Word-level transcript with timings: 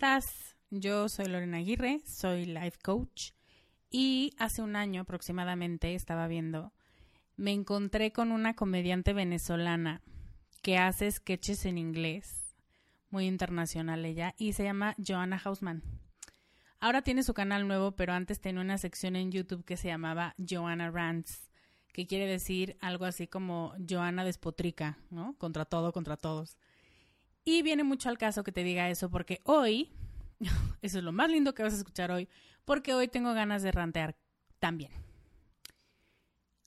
Estás? 0.00 0.56
Yo 0.70 1.10
soy 1.10 1.26
Lorena 1.26 1.58
Aguirre, 1.58 2.00
soy 2.06 2.46
life 2.46 2.78
coach 2.82 3.32
y 3.90 4.32
hace 4.38 4.62
un 4.62 4.74
año 4.74 5.02
aproximadamente 5.02 5.94
estaba 5.94 6.26
viendo, 6.26 6.72
me 7.36 7.52
encontré 7.52 8.10
con 8.10 8.32
una 8.32 8.56
comediante 8.56 9.12
venezolana 9.12 10.00
que 10.62 10.78
hace 10.78 11.10
sketches 11.10 11.66
en 11.66 11.76
inglés, 11.76 12.56
muy 13.10 13.26
internacional 13.26 14.06
ella, 14.06 14.34
y 14.38 14.54
se 14.54 14.64
llama 14.64 14.96
Joanna 15.06 15.38
Hausman. 15.44 15.82
Ahora 16.78 17.02
tiene 17.02 17.22
su 17.22 17.34
canal 17.34 17.68
nuevo, 17.68 17.92
pero 17.92 18.14
antes 18.14 18.40
tenía 18.40 18.62
una 18.62 18.78
sección 18.78 19.16
en 19.16 19.30
YouTube 19.30 19.66
que 19.66 19.76
se 19.76 19.88
llamaba 19.88 20.34
Joanna 20.38 20.90
Rants, 20.90 21.50
que 21.92 22.06
quiere 22.06 22.26
decir 22.26 22.78
algo 22.80 23.04
así 23.04 23.26
como 23.26 23.74
Joanna 23.86 24.24
despotrica, 24.24 24.96
¿no? 25.10 25.36
Contra 25.36 25.66
todo, 25.66 25.92
contra 25.92 26.16
todos. 26.16 26.56
Y 27.44 27.62
viene 27.62 27.84
mucho 27.84 28.08
al 28.08 28.18
caso 28.18 28.44
que 28.44 28.52
te 28.52 28.62
diga 28.62 28.90
eso 28.90 29.10
porque 29.10 29.40
hoy 29.44 29.90
Eso 30.82 30.98
es 30.98 31.04
lo 31.04 31.12
más 31.12 31.30
lindo 31.30 31.54
que 31.54 31.62
vas 31.62 31.74
a 31.74 31.78
escuchar 31.78 32.10
hoy, 32.10 32.28
porque 32.64 32.94
hoy 32.94 33.08
tengo 33.08 33.32
ganas 33.34 33.62
de 33.62 33.72
rantear 33.72 34.16
también. 34.58 34.90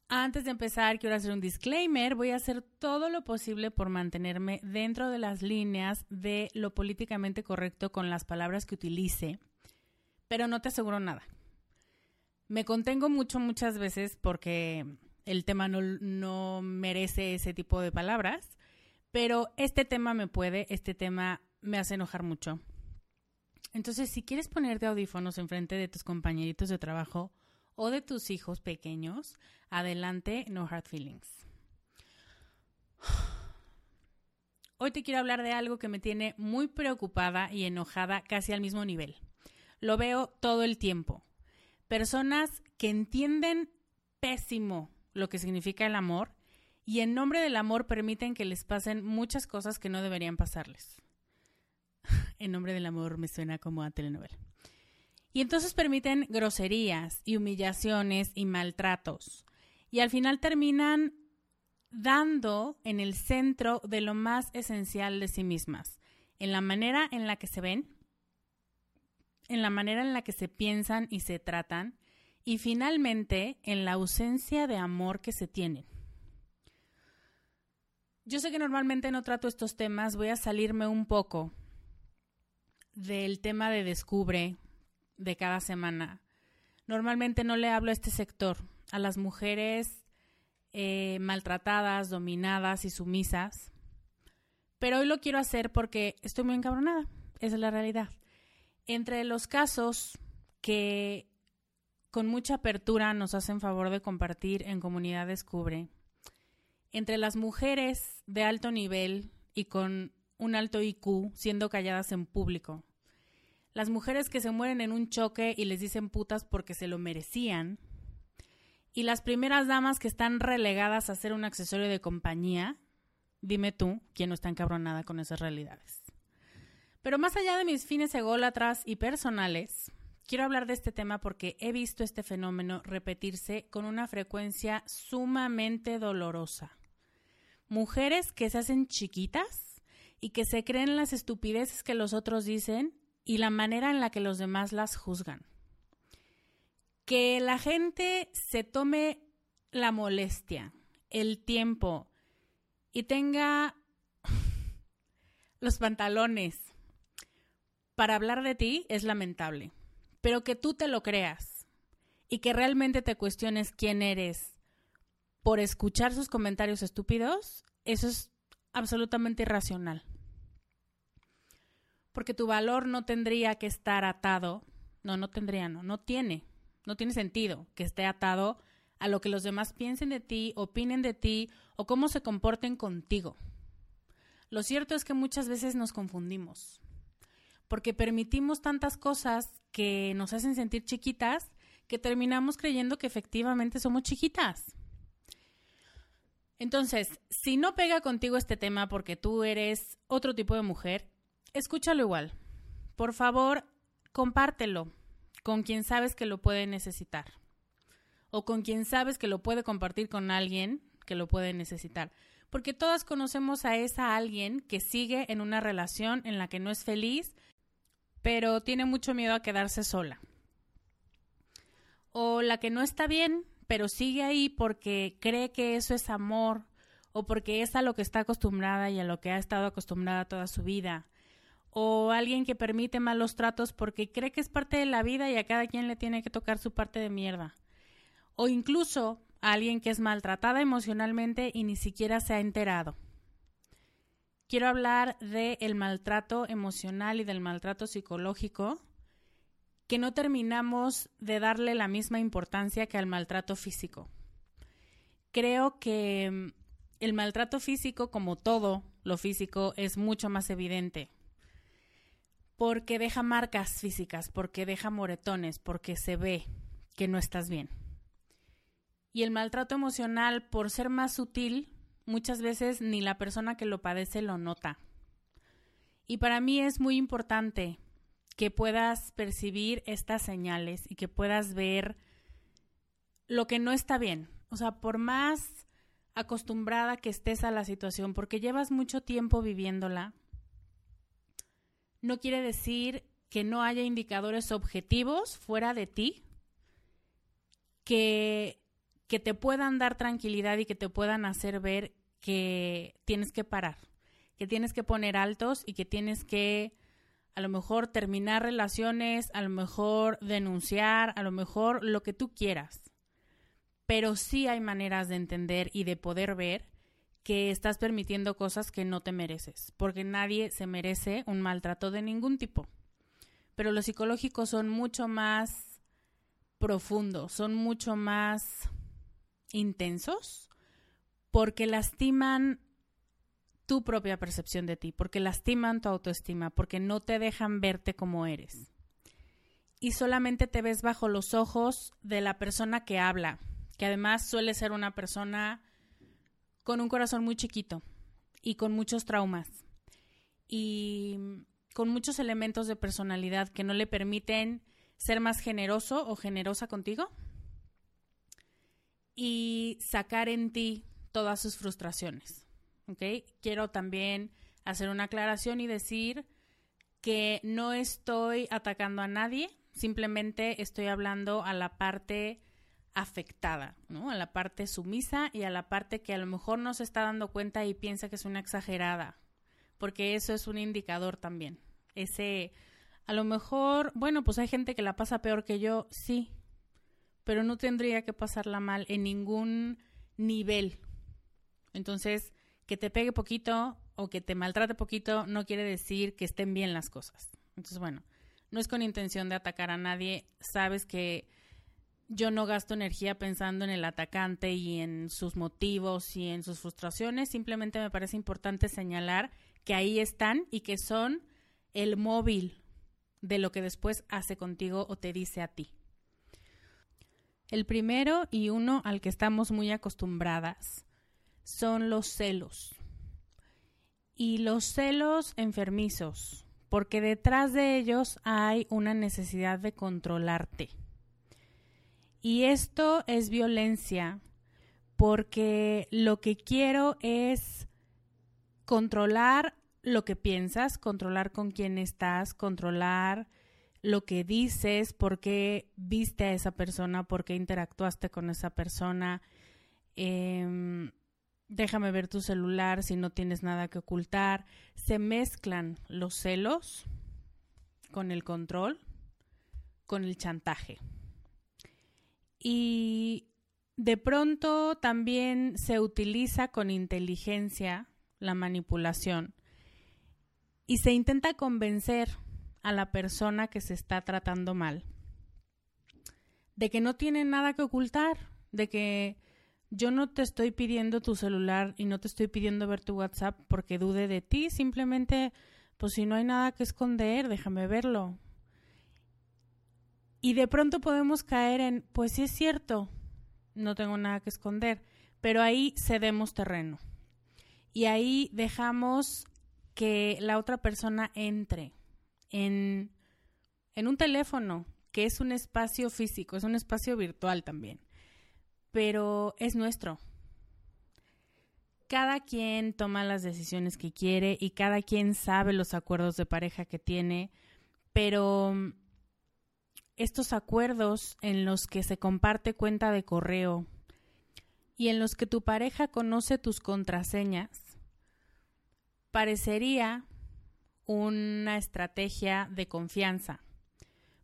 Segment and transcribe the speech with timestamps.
[0.10, 2.14] Antes de empezar, quiero hacer un disclaimer.
[2.14, 7.44] Voy a hacer todo lo posible por mantenerme dentro de las líneas de lo políticamente
[7.44, 9.40] correcto con las palabras que utilice,
[10.28, 11.24] pero no te aseguro nada.
[12.48, 14.86] Me contengo mucho muchas veces porque
[15.26, 18.60] el tema no, no merece ese tipo de palabras,
[19.14, 22.60] pero este tema me puede, este tema me hace enojar mucho
[23.74, 27.34] entonces, si quieres ponerte audífonos enfrente de tus compañeritos de trabajo
[27.76, 29.40] o de tus hijos pequeños,
[29.72, 31.28] adelante, no hard feelings.
[34.78, 38.62] Hoy te quiero hablar de algo que me tiene muy preocupada y enojada casi al
[38.62, 39.16] mismo nivel.
[39.80, 41.26] Lo veo todo el tiempo.
[41.88, 43.72] Personas que entienden
[44.20, 46.33] pésimo lo que significa el amor
[46.86, 51.02] y en nombre del amor permiten que les pasen muchas cosas que no deberían pasarles.
[52.40, 54.38] En nombre del amor me suena como a telenovela.
[55.32, 59.46] Y entonces permiten groserías y humillaciones y maltratos.
[59.90, 61.14] Y al final terminan
[61.90, 66.00] dando en el centro de lo más esencial de sí mismas,
[66.40, 67.96] en la manera en la que se ven,
[69.48, 71.98] en la manera en la que se piensan y se tratan,
[72.44, 75.86] y finalmente en la ausencia de amor que se tienen.
[78.26, 81.52] Yo sé que normalmente no trato estos temas, voy a salirme un poco
[82.96, 84.56] del tema de descubre
[85.18, 86.22] de cada semana.
[86.88, 88.58] Normalmente no le hablo a este sector,
[88.92, 90.06] a las mujeres
[90.72, 93.72] eh, maltratadas, dominadas y sumisas.
[94.80, 97.08] Pero hoy lo quiero hacer porque estoy muy encabronada.
[97.40, 98.10] Esa es la realidad.
[98.88, 100.18] Entre los casos
[100.62, 101.28] que
[102.10, 105.90] con mucha apertura nos hacen favor de compartir en Comunidad Descubre,
[106.94, 112.84] entre las mujeres de alto nivel y con un alto IQ siendo calladas en público,
[113.74, 117.00] las mujeres que se mueren en un choque y les dicen putas porque se lo
[117.00, 117.80] merecían,
[118.94, 122.78] y las primeras damas que están relegadas a ser un accesorio de compañía,
[123.42, 126.04] dime tú quién no está encabronada con esas realidades.
[127.02, 129.92] Pero más allá de mis fines ególatras y personales,
[130.28, 135.98] quiero hablar de este tema porque he visto este fenómeno repetirse con una frecuencia sumamente
[135.98, 136.78] dolorosa.
[137.68, 139.82] Mujeres que se hacen chiquitas
[140.20, 144.10] y que se creen las estupideces que los otros dicen y la manera en la
[144.10, 145.46] que los demás las juzgan.
[147.06, 149.20] Que la gente se tome
[149.72, 150.74] la molestia,
[151.10, 152.08] el tiempo
[152.92, 153.76] y tenga
[155.60, 156.60] los pantalones
[157.96, 159.72] para hablar de ti es lamentable,
[160.22, 161.68] pero que tú te lo creas
[162.30, 164.53] y que realmente te cuestiones quién eres
[165.44, 168.32] por escuchar sus comentarios estúpidos, eso es
[168.72, 170.04] absolutamente irracional.
[172.12, 174.64] Porque tu valor no tendría que estar atado,
[175.04, 176.48] no, no tendría, no, no tiene
[176.86, 178.58] no tiene sentido que esté atado
[179.00, 182.76] a lo que los demás piensen de ti, opinen de ti o cómo se comporten
[182.76, 183.38] contigo.
[184.50, 186.80] Lo cierto es que muchas veces nos confundimos,
[187.68, 191.52] porque permitimos tantas cosas que nos hacen sentir chiquitas
[191.88, 194.76] que terminamos creyendo que efectivamente somos chiquitas.
[196.64, 201.10] Entonces, si no pega contigo este tema porque tú eres otro tipo de mujer,
[201.52, 202.32] escúchalo igual.
[202.96, 203.66] Por favor,
[204.14, 204.88] compártelo
[205.44, 207.34] con quien sabes que lo puede necesitar
[208.30, 212.14] o con quien sabes que lo puede compartir con alguien que lo puede necesitar.
[212.50, 216.72] Porque todas conocemos a esa alguien que sigue en una relación en la que no
[216.72, 217.36] es feliz,
[218.22, 220.22] pero tiene mucho miedo a quedarse sola.
[222.14, 226.66] O la que no está bien, pero sigue ahí porque cree que eso es amor
[227.12, 230.26] o porque es a lo que está acostumbrada y a lo que ha estado acostumbrada
[230.26, 231.08] toda su vida
[231.74, 235.38] o alguien que permite malos tratos porque cree que es parte de la vida y
[235.38, 237.56] a cada quien le tiene que tocar su parte de mierda.
[238.36, 242.96] O incluso a alguien que es maltratada emocionalmente y ni siquiera se ha enterado.
[244.48, 248.80] Quiero hablar del maltrato emocional y del maltrato psicológico,
[249.88, 254.10] que no terminamos de darle la misma importancia que al maltrato físico.
[255.32, 256.48] Creo que mm,
[257.00, 261.10] el maltrato físico, como todo lo físico, es mucho más evidente
[262.56, 266.46] porque deja marcas físicas, porque deja moretones, porque se ve
[266.96, 267.70] que no estás bien.
[269.12, 271.74] Y el maltrato emocional, por ser más sutil,
[272.06, 274.80] muchas veces ni la persona que lo padece lo nota.
[276.08, 277.80] Y para mí es muy importante
[278.36, 281.96] que puedas percibir estas señales y que puedas ver
[283.28, 284.30] lo que no está bien.
[284.50, 285.68] O sea, por más
[286.16, 290.14] acostumbrada que estés a la situación, porque llevas mucho tiempo viviéndola,
[292.02, 296.24] no quiere decir que no haya indicadores objetivos fuera de ti
[297.84, 298.62] que,
[299.08, 303.78] que te puedan dar tranquilidad y que te puedan hacer ver que tienes que parar,
[304.38, 306.74] que tienes que poner altos y que tienes que
[307.36, 312.34] a lo mejor terminar relaciones, a lo mejor denunciar, a lo mejor lo que tú
[312.34, 312.82] quieras.
[313.86, 316.68] Pero sí hay maneras de entender y de poder ver
[317.24, 322.02] que estás permitiendo cosas que no te mereces, porque nadie se merece un maltrato de
[322.02, 322.68] ningún tipo.
[323.56, 325.82] Pero los psicológicos son mucho más
[326.60, 328.70] profundos, son mucho más
[329.52, 330.50] intensos,
[331.32, 332.60] porque lastiman
[333.74, 338.28] tu propia percepción de ti, porque lastiman tu autoestima, porque no te dejan verte como
[338.28, 338.72] eres.
[339.80, 343.40] Y solamente te ves bajo los ojos de la persona que habla,
[343.80, 345.64] que además suele ser una persona
[346.64, 347.82] con un corazón muy chiquito
[348.44, 349.50] y con muchos traumas
[350.48, 351.18] y
[351.74, 354.62] con muchos elementos de personalidad que no le permiten
[354.98, 357.10] ser más generoso o generosa contigo
[359.16, 362.43] y sacar en ti todas sus frustraciones.
[363.42, 364.32] Quiero también
[364.66, 366.26] hacer una aclaración y decir
[367.02, 372.42] que no estoy atacando a nadie, simplemente estoy hablando a la parte
[372.94, 374.10] afectada, ¿no?
[374.10, 377.02] A la parte sumisa y a la parte que a lo mejor no se está
[377.02, 379.18] dando cuenta y piensa que es una exagerada,
[379.78, 381.60] porque eso es un indicador también.
[381.96, 382.54] Ese,
[383.06, 386.32] a lo mejor, bueno, pues hay gente que la pasa peor que yo, sí,
[387.24, 389.80] pero no tendría que pasarla mal en ningún
[390.18, 390.80] nivel.
[391.74, 392.32] Entonces,
[392.74, 396.74] que te pegue poquito o que te maltrate poquito no quiere decir que estén bien
[396.74, 397.30] las cosas.
[397.56, 398.02] Entonces, bueno,
[398.50, 400.26] no es con intención de atacar a nadie.
[400.40, 401.28] Sabes que
[402.08, 406.62] yo no gasto energía pensando en el atacante y en sus motivos y en sus
[406.62, 407.30] frustraciones.
[407.30, 409.30] Simplemente me parece importante señalar
[409.66, 411.22] que ahí están y que son
[411.76, 412.64] el móvil
[413.22, 415.70] de lo que después hace contigo o te dice a ti.
[417.50, 420.88] El primero y uno al que estamos muy acostumbradas
[421.44, 422.76] son los celos.
[424.16, 430.70] Y los celos enfermizos, porque detrás de ellos hay una necesidad de controlarte.
[432.22, 434.22] Y esto es violencia
[434.96, 437.68] porque lo que quiero es
[438.66, 443.28] controlar lo que piensas, controlar con quién estás, controlar
[443.82, 449.22] lo que dices, por qué viste a esa persona, por qué interactuaste con esa persona.
[449.98, 450.92] Em,
[451.48, 454.46] déjame ver tu celular si no tienes nada que ocultar.
[454.76, 456.86] Se mezclan los celos
[457.92, 458.80] con el control,
[459.86, 460.80] con el chantaje.
[462.40, 463.30] Y
[463.78, 467.88] de pronto también se utiliza con inteligencia
[468.20, 469.34] la manipulación
[470.66, 472.10] y se intenta convencer
[472.62, 474.86] a la persona que se está tratando mal
[476.56, 478.18] de que no tiene nada que ocultar,
[478.52, 479.18] de que
[479.76, 483.40] yo no te estoy pidiendo tu celular y no te estoy pidiendo ver tu WhatsApp
[483.48, 485.34] porque dude de ti, simplemente,
[485.78, 488.20] pues si no hay nada que esconder, déjame verlo.
[490.22, 492.88] Y de pronto podemos caer en, pues sí es cierto,
[493.56, 494.84] no tengo nada que esconder,
[495.22, 496.78] pero ahí cedemos terreno.
[497.74, 499.26] Y ahí dejamos
[499.74, 501.74] que la otra persona entre
[502.30, 502.92] en,
[503.74, 507.80] en un teléfono, que es un espacio físico, es un espacio virtual también,
[508.74, 510.00] pero es nuestro.
[511.88, 516.66] Cada quien toma las decisiones que quiere y cada quien sabe los acuerdos de pareja
[516.66, 517.32] que tiene,
[517.94, 518.74] pero
[519.96, 523.68] estos acuerdos en los que se comparte cuenta de correo
[524.76, 527.78] y en los que tu pareja conoce tus contraseñas,
[529.12, 530.08] parecería
[530.88, 533.44] una estrategia de confianza,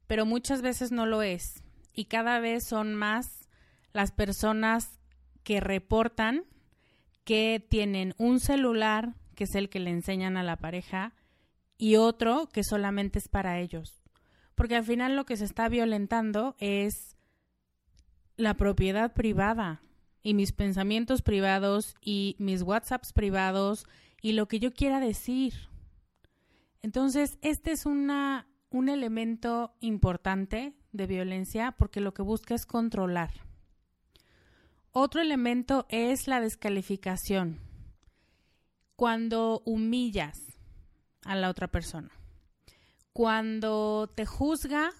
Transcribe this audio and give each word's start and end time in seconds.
pero 0.08 0.26
muchas 0.26 0.64
veces 0.64 0.92
no 0.92 1.06
lo 1.06 1.22
es 1.22 1.62
y 1.94 2.06
cada 2.06 2.40
vez 2.40 2.64
son 2.64 2.96
más 2.96 3.39
las 3.94 4.12
personas 4.12 5.00
que 5.44 5.60
reportan 5.60 6.44
que 7.24 7.66
tienen 7.70 8.14
un 8.18 8.40
celular, 8.40 9.16
que 9.36 9.44
es 9.46 9.56
el 9.56 9.70
que 9.70 9.80
le 9.80 9.92
enseñan 9.92 10.38
a 10.38 10.44
la 10.44 10.58
pareja, 10.58 11.14
y 11.78 11.96
otro 11.96 12.50
que 12.52 12.64
solamente 12.64 13.20
es 13.20 13.28
para 13.28 13.60
ellos 13.60 14.00
porque 14.60 14.76
al 14.76 14.84
final 14.84 15.16
lo 15.16 15.26
que 15.26 15.38
se 15.38 15.46
está 15.46 15.70
violentando 15.70 16.58
es 16.60 17.16
la 18.36 18.56
propiedad 18.56 19.14
privada 19.14 19.82
y 20.22 20.34
mis 20.34 20.52
pensamientos 20.52 21.22
privados 21.22 21.96
y 22.02 22.36
mis 22.40 22.64
WhatsApps 22.64 23.14
privados 23.14 23.86
y 24.22 24.34
lo 24.34 24.50
que 24.50 24.60
yo 24.60 24.74
quiera 24.74 25.00
decir. 25.00 25.54
Entonces, 26.82 27.38
este 27.42 27.72
es 27.72 27.86
una, 27.86 28.50
un 28.70 28.90
elemento 28.90 29.78
importante 29.80 30.74
de 30.92 31.08
violencia 31.08 31.72
porque 31.78 32.02
lo 32.02 32.14
que 32.14 32.22
busca 32.22 32.54
es 32.54 32.66
controlar. 32.66 33.32
Otro 34.92 35.22
elemento 35.22 35.86
es 35.90 36.28
la 36.28 36.42
descalificación. 36.42 37.60
Cuando 38.96 39.62
humillas 39.66 40.38
a 41.24 41.36
la 41.36 41.50
otra 41.50 41.68
persona 41.68 42.12
cuando 43.20 44.10
te 44.16 44.26
juzga 44.26 44.94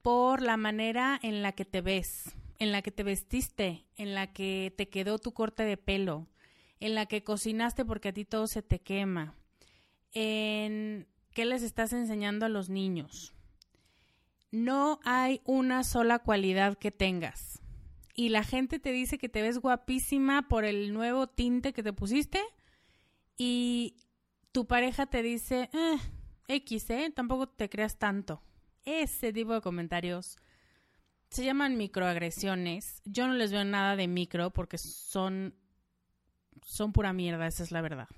por 0.00 0.40
la 0.40 0.56
manera 0.56 1.20
en 1.22 1.42
la 1.42 1.52
que 1.52 1.66
te 1.66 1.82
ves, 1.82 2.34
en 2.58 2.72
la 2.72 2.80
que 2.80 2.90
te 2.90 3.02
vestiste, 3.02 3.84
en 3.96 4.14
la 4.14 4.32
que 4.32 4.72
te 4.74 4.88
quedó 4.88 5.18
tu 5.18 5.32
corte 5.32 5.64
de 5.64 5.76
pelo, 5.76 6.26
en 6.80 6.94
la 6.94 7.04
que 7.04 7.24
cocinaste 7.24 7.84
porque 7.84 8.08
a 8.08 8.12
ti 8.14 8.24
todo 8.24 8.46
se 8.46 8.62
te 8.62 8.78
quema, 8.78 9.34
en 10.12 11.06
qué 11.34 11.44
les 11.44 11.62
estás 11.62 11.92
enseñando 11.92 12.46
a 12.46 12.48
los 12.48 12.70
niños. 12.70 13.34
No 14.50 14.98
hay 15.04 15.42
una 15.44 15.84
sola 15.84 16.20
cualidad 16.20 16.78
que 16.78 16.90
tengas. 16.90 17.60
Y 18.18 18.30
la 18.30 18.42
gente 18.42 18.80
te 18.80 18.90
dice 18.90 19.16
que 19.16 19.28
te 19.28 19.42
ves 19.42 19.60
guapísima 19.60 20.48
por 20.48 20.64
el 20.64 20.92
nuevo 20.92 21.28
tinte 21.28 21.72
que 21.72 21.84
te 21.84 21.92
pusiste 21.92 22.40
y 23.36 23.94
tu 24.50 24.66
pareja 24.66 25.06
te 25.06 25.22
dice, 25.22 25.70
eh, 25.72 25.98
X, 26.48 26.90
¿eh? 26.90 27.12
Tampoco 27.14 27.48
te 27.48 27.68
creas 27.68 27.96
tanto. 27.96 28.42
Ese 28.84 29.32
tipo 29.32 29.54
de 29.54 29.60
comentarios 29.60 30.36
se 31.30 31.44
llaman 31.44 31.76
microagresiones. 31.76 33.02
Yo 33.04 33.28
no 33.28 33.34
les 33.34 33.52
veo 33.52 33.64
nada 33.64 33.94
de 33.94 34.08
micro 34.08 34.50
porque 34.50 34.78
son 34.78 35.54
son 36.64 36.92
pura 36.92 37.12
mierda, 37.12 37.46
esa 37.46 37.62
es 37.62 37.70
la 37.70 37.82
verdad. 37.82 38.08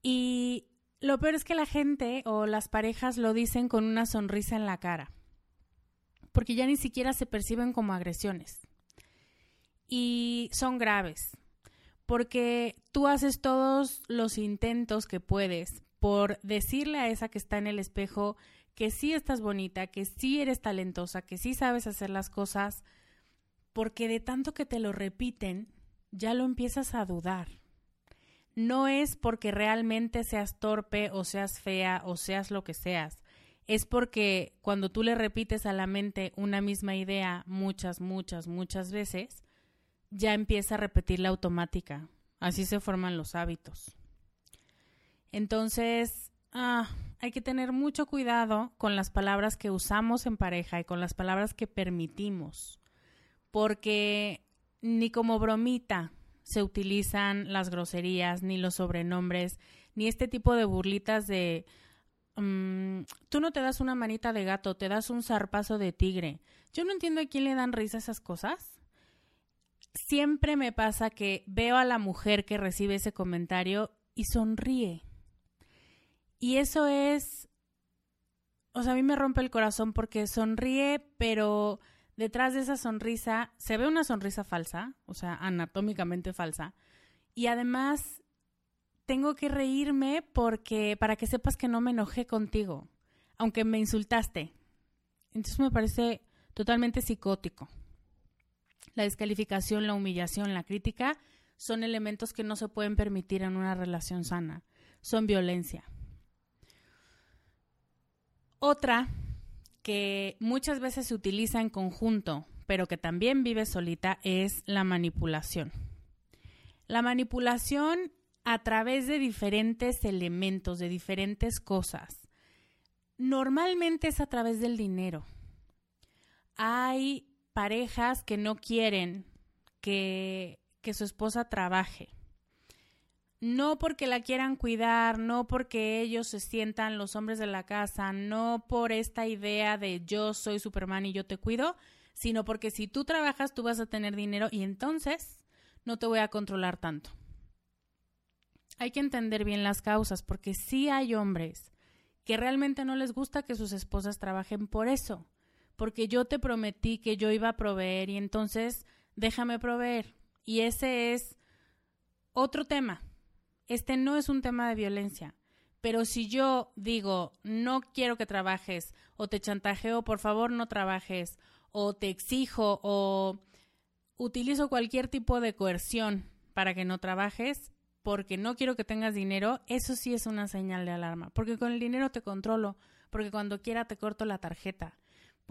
Y 0.00 0.68
lo 1.00 1.18
peor 1.18 1.34
es 1.34 1.42
que 1.42 1.56
la 1.56 1.66
gente 1.66 2.22
o 2.24 2.46
las 2.46 2.68
parejas 2.68 3.18
lo 3.18 3.34
dicen 3.34 3.66
con 3.66 3.82
una 3.82 4.06
sonrisa 4.06 4.54
en 4.54 4.64
la 4.64 4.78
cara, 4.78 5.10
porque 6.30 6.54
ya 6.54 6.66
ni 6.66 6.76
siquiera 6.76 7.12
se 7.14 7.26
perciben 7.26 7.72
como 7.72 7.94
agresiones. 7.94 8.68
Y 9.94 10.48
son 10.54 10.78
graves, 10.78 11.36
porque 12.06 12.82
tú 12.92 13.08
haces 13.08 13.42
todos 13.42 14.00
los 14.08 14.38
intentos 14.38 15.04
que 15.04 15.20
puedes 15.20 15.82
por 15.98 16.40
decirle 16.40 16.96
a 16.96 17.08
esa 17.08 17.28
que 17.28 17.36
está 17.36 17.58
en 17.58 17.66
el 17.66 17.78
espejo 17.78 18.38
que 18.74 18.90
sí 18.90 19.12
estás 19.12 19.42
bonita, 19.42 19.88
que 19.88 20.06
sí 20.06 20.40
eres 20.40 20.62
talentosa, 20.62 21.20
que 21.20 21.36
sí 21.36 21.52
sabes 21.52 21.86
hacer 21.86 22.08
las 22.08 22.30
cosas, 22.30 22.84
porque 23.74 24.08
de 24.08 24.18
tanto 24.18 24.54
que 24.54 24.64
te 24.64 24.78
lo 24.78 24.92
repiten, 24.92 25.70
ya 26.10 26.32
lo 26.32 26.46
empiezas 26.46 26.94
a 26.94 27.04
dudar. 27.04 27.60
No 28.54 28.88
es 28.88 29.16
porque 29.16 29.50
realmente 29.50 30.24
seas 30.24 30.58
torpe 30.58 31.10
o 31.10 31.24
seas 31.24 31.60
fea 31.60 32.00
o 32.06 32.16
seas 32.16 32.50
lo 32.50 32.64
que 32.64 32.72
seas, 32.72 33.18
es 33.66 33.84
porque 33.84 34.54
cuando 34.62 34.90
tú 34.90 35.02
le 35.02 35.14
repites 35.16 35.66
a 35.66 35.74
la 35.74 35.86
mente 35.86 36.32
una 36.34 36.62
misma 36.62 36.96
idea 36.96 37.44
muchas, 37.46 38.00
muchas, 38.00 38.48
muchas 38.48 38.90
veces, 38.90 39.44
ya 40.12 40.34
empieza 40.34 40.74
a 40.74 40.78
repetir 40.78 41.20
la 41.20 41.30
automática. 41.30 42.08
Así 42.38 42.64
se 42.64 42.80
forman 42.80 43.16
los 43.16 43.34
hábitos. 43.34 43.96
Entonces, 45.32 46.30
ah, 46.52 46.88
hay 47.20 47.30
que 47.30 47.40
tener 47.40 47.72
mucho 47.72 48.06
cuidado 48.06 48.72
con 48.78 48.96
las 48.96 49.10
palabras 49.10 49.56
que 49.56 49.70
usamos 49.70 50.26
en 50.26 50.36
pareja 50.36 50.80
y 50.80 50.84
con 50.84 51.00
las 51.00 51.14
palabras 51.14 51.54
que 51.54 51.66
permitimos, 51.66 52.80
porque 53.50 54.44
ni 54.82 55.10
como 55.10 55.38
bromita 55.38 56.12
se 56.42 56.62
utilizan 56.62 57.52
las 57.52 57.70
groserías, 57.70 58.42
ni 58.42 58.58
los 58.58 58.74
sobrenombres, 58.74 59.58
ni 59.94 60.08
este 60.08 60.28
tipo 60.28 60.54
de 60.54 60.64
burlitas 60.64 61.26
de 61.26 61.64
mm, 62.36 63.02
tú 63.28 63.40
no 63.40 63.52
te 63.52 63.60
das 63.60 63.80
una 63.80 63.94
manita 63.94 64.32
de 64.32 64.44
gato, 64.44 64.76
te 64.76 64.88
das 64.88 65.08
un 65.08 65.22
zarpazo 65.22 65.78
de 65.78 65.92
tigre. 65.92 66.40
Yo 66.72 66.84
no 66.84 66.92
entiendo 66.92 67.20
a 67.20 67.26
quién 67.26 67.44
le 67.44 67.54
dan 67.54 67.72
risa 67.72 67.98
esas 67.98 68.20
cosas. 68.20 68.81
Siempre 69.94 70.56
me 70.56 70.72
pasa 70.72 71.10
que 71.10 71.44
veo 71.46 71.76
a 71.76 71.84
la 71.84 71.98
mujer 71.98 72.44
que 72.44 72.56
recibe 72.56 72.94
ese 72.94 73.12
comentario 73.12 73.90
y 74.14 74.24
sonríe. 74.24 75.02
Y 76.38 76.56
eso 76.56 76.86
es, 76.86 77.48
o 78.72 78.82
sea, 78.82 78.92
a 78.92 78.94
mí 78.94 79.02
me 79.02 79.16
rompe 79.16 79.40
el 79.40 79.50
corazón 79.50 79.92
porque 79.92 80.26
sonríe, 80.26 80.98
pero 81.18 81.80
detrás 82.16 82.54
de 82.54 82.60
esa 82.60 82.76
sonrisa 82.76 83.52
se 83.58 83.76
ve 83.76 83.86
una 83.86 84.04
sonrisa 84.04 84.44
falsa, 84.44 84.96
o 85.06 85.14
sea, 85.14 85.34
anatómicamente 85.34 86.32
falsa. 86.32 86.74
Y 87.34 87.46
además 87.46 88.22
tengo 89.06 89.34
que 89.34 89.48
reírme 89.48 90.22
porque 90.22 90.96
para 90.98 91.16
que 91.16 91.26
sepas 91.26 91.56
que 91.56 91.68
no 91.68 91.80
me 91.80 91.90
enojé 91.90 92.26
contigo, 92.26 92.88
aunque 93.38 93.64
me 93.64 93.78
insultaste. 93.78 94.52
Entonces 95.34 95.58
me 95.58 95.70
parece 95.70 96.22
totalmente 96.54 97.02
psicótico. 97.02 97.68
La 98.94 99.04
descalificación, 99.04 99.86
la 99.86 99.94
humillación, 99.94 100.54
la 100.54 100.64
crítica 100.64 101.18
son 101.56 101.84
elementos 101.84 102.32
que 102.32 102.44
no 102.44 102.56
se 102.56 102.68
pueden 102.68 102.96
permitir 102.96 103.42
en 103.42 103.56
una 103.56 103.74
relación 103.74 104.24
sana. 104.24 104.64
Son 105.00 105.26
violencia. 105.26 105.84
Otra 108.58 109.08
que 109.82 110.36
muchas 110.40 110.80
veces 110.80 111.06
se 111.06 111.14
utiliza 111.14 111.60
en 111.60 111.70
conjunto, 111.70 112.46
pero 112.66 112.86
que 112.86 112.96
también 112.96 113.42
vive 113.42 113.66
solita, 113.66 114.18
es 114.22 114.62
la 114.66 114.84
manipulación. 114.84 115.72
La 116.86 117.02
manipulación 117.02 118.12
a 118.44 118.62
través 118.62 119.06
de 119.06 119.18
diferentes 119.18 120.04
elementos, 120.04 120.78
de 120.78 120.88
diferentes 120.88 121.60
cosas. 121.60 122.28
Normalmente 123.18 124.08
es 124.08 124.20
a 124.20 124.26
través 124.26 124.60
del 124.60 124.76
dinero. 124.76 125.24
Hay 126.56 127.31
parejas 127.52 128.22
que 128.22 128.36
no 128.36 128.56
quieren 128.56 129.26
que, 129.80 130.60
que 130.80 130.94
su 130.94 131.04
esposa 131.04 131.48
trabaje. 131.48 132.08
No 133.40 133.78
porque 133.78 134.06
la 134.06 134.20
quieran 134.20 134.54
cuidar, 134.54 135.18
no 135.18 135.48
porque 135.48 136.00
ellos 136.00 136.28
se 136.28 136.38
sientan 136.38 136.96
los 136.96 137.16
hombres 137.16 137.38
de 137.38 137.46
la 137.46 137.64
casa, 137.64 138.12
no 138.12 138.66
por 138.68 138.92
esta 138.92 139.26
idea 139.26 139.76
de 139.78 140.04
yo 140.04 140.32
soy 140.32 140.60
Superman 140.60 141.06
y 141.06 141.12
yo 141.12 141.26
te 141.26 141.38
cuido, 141.38 141.76
sino 142.14 142.44
porque 142.44 142.70
si 142.70 142.86
tú 142.86 143.04
trabajas 143.04 143.52
tú 143.52 143.64
vas 143.64 143.80
a 143.80 143.86
tener 143.86 144.14
dinero 144.14 144.46
y 144.50 144.62
entonces 144.62 145.40
no 145.84 145.98
te 145.98 146.06
voy 146.06 146.20
a 146.20 146.28
controlar 146.28 146.76
tanto. 146.76 147.10
Hay 148.78 148.92
que 148.92 149.00
entender 149.00 149.44
bien 149.44 149.64
las 149.64 149.82
causas 149.82 150.22
porque 150.22 150.54
sí 150.54 150.88
hay 150.88 151.14
hombres 151.14 151.72
que 152.24 152.36
realmente 152.36 152.84
no 152.84 152.94
les 152.94 153.12
gusta 153.12 153.42
que 153.42 153.56
sus 153.56 153.72
esposas 153.72 154.20
trabajen 154.20 154.68
por 154.68 154.86
eso 154.86 155.26
porque 155.82 156.06
yo 156.06 156.26
te 156.26 156.38
prometí 156.38 156.98
que 156.98 157.16
yo 157.16 157.32
iba 157.32 157.48
a 157.48 157.56
proveer 157.56 158.08
y 158.08 158.16
entonces 158.16 158.86
déjame 159.16 159.58
proveer. 159.58 160.14
Y 160.44 160.60
ese 160.60 161.12
es 161.12 161.36
otro 162.34 162.66
tema. 162.66 163.02
Este 163.66 163.96
no 163.96 164.16
es 164.16 164.28
un 164.28 164.42
tema 164.42 164.68
de 164.68 164.76
violencia. 164.76 165.34
Pero 165.80 166.04
si 166.04 166.28
yo 166.28 166.72
digo, 166.76 167.32
no 167.42 167.80
quiero 167.80 168.16
que 168.16 168.26
trabajes, 168.26 168.94
o 169.16 169.26
te 169.26 169.40
chantajeo, 169.40 170.04
por 170.04 170.20
favor 170.20 170.52
no 170.52 170.68
trabajes, 170.68 171.40
o 171.72 171.94
te 171.94 172.10
exijo, 172.10 172.78
o 172.84 173.40
utilizo 174.18 174.68
cualquier 174.68 175.08
tipo 175.08 175.40
de 175.40 175.56
coerción 175.56 176.30
para 176.54 176.74
que 176.74 176.84
no 176.84 176.98
trabajes, 176.98 177.72
porque 178.04 178.36
no 178.36 178.54
quiero 178.54 178.76
que 178.76 178.84
tengas 178.84 179.16
dinero, 179.16 179.58
eso 179.66 179.96
sí 179.96 180.14
es 180.14 180.26
una 180.26 180.46
señal 180.46 180.86
de 180.86 180.92
alarma, 180.92 181.30
porque 181.30 181.58
con 181.58 181.72
el 181.72 181.80
dinero 181.80 182.12
te 182.12 182.22
controlo, 182.22 182.76
porque 183.10 183.32
cuando 183.32 183.62
quiera 183.62 183.86
te 183.86 183.96
corto 183.96 184.24
la 184.26 184.38
tarjeta, 184.38 184.96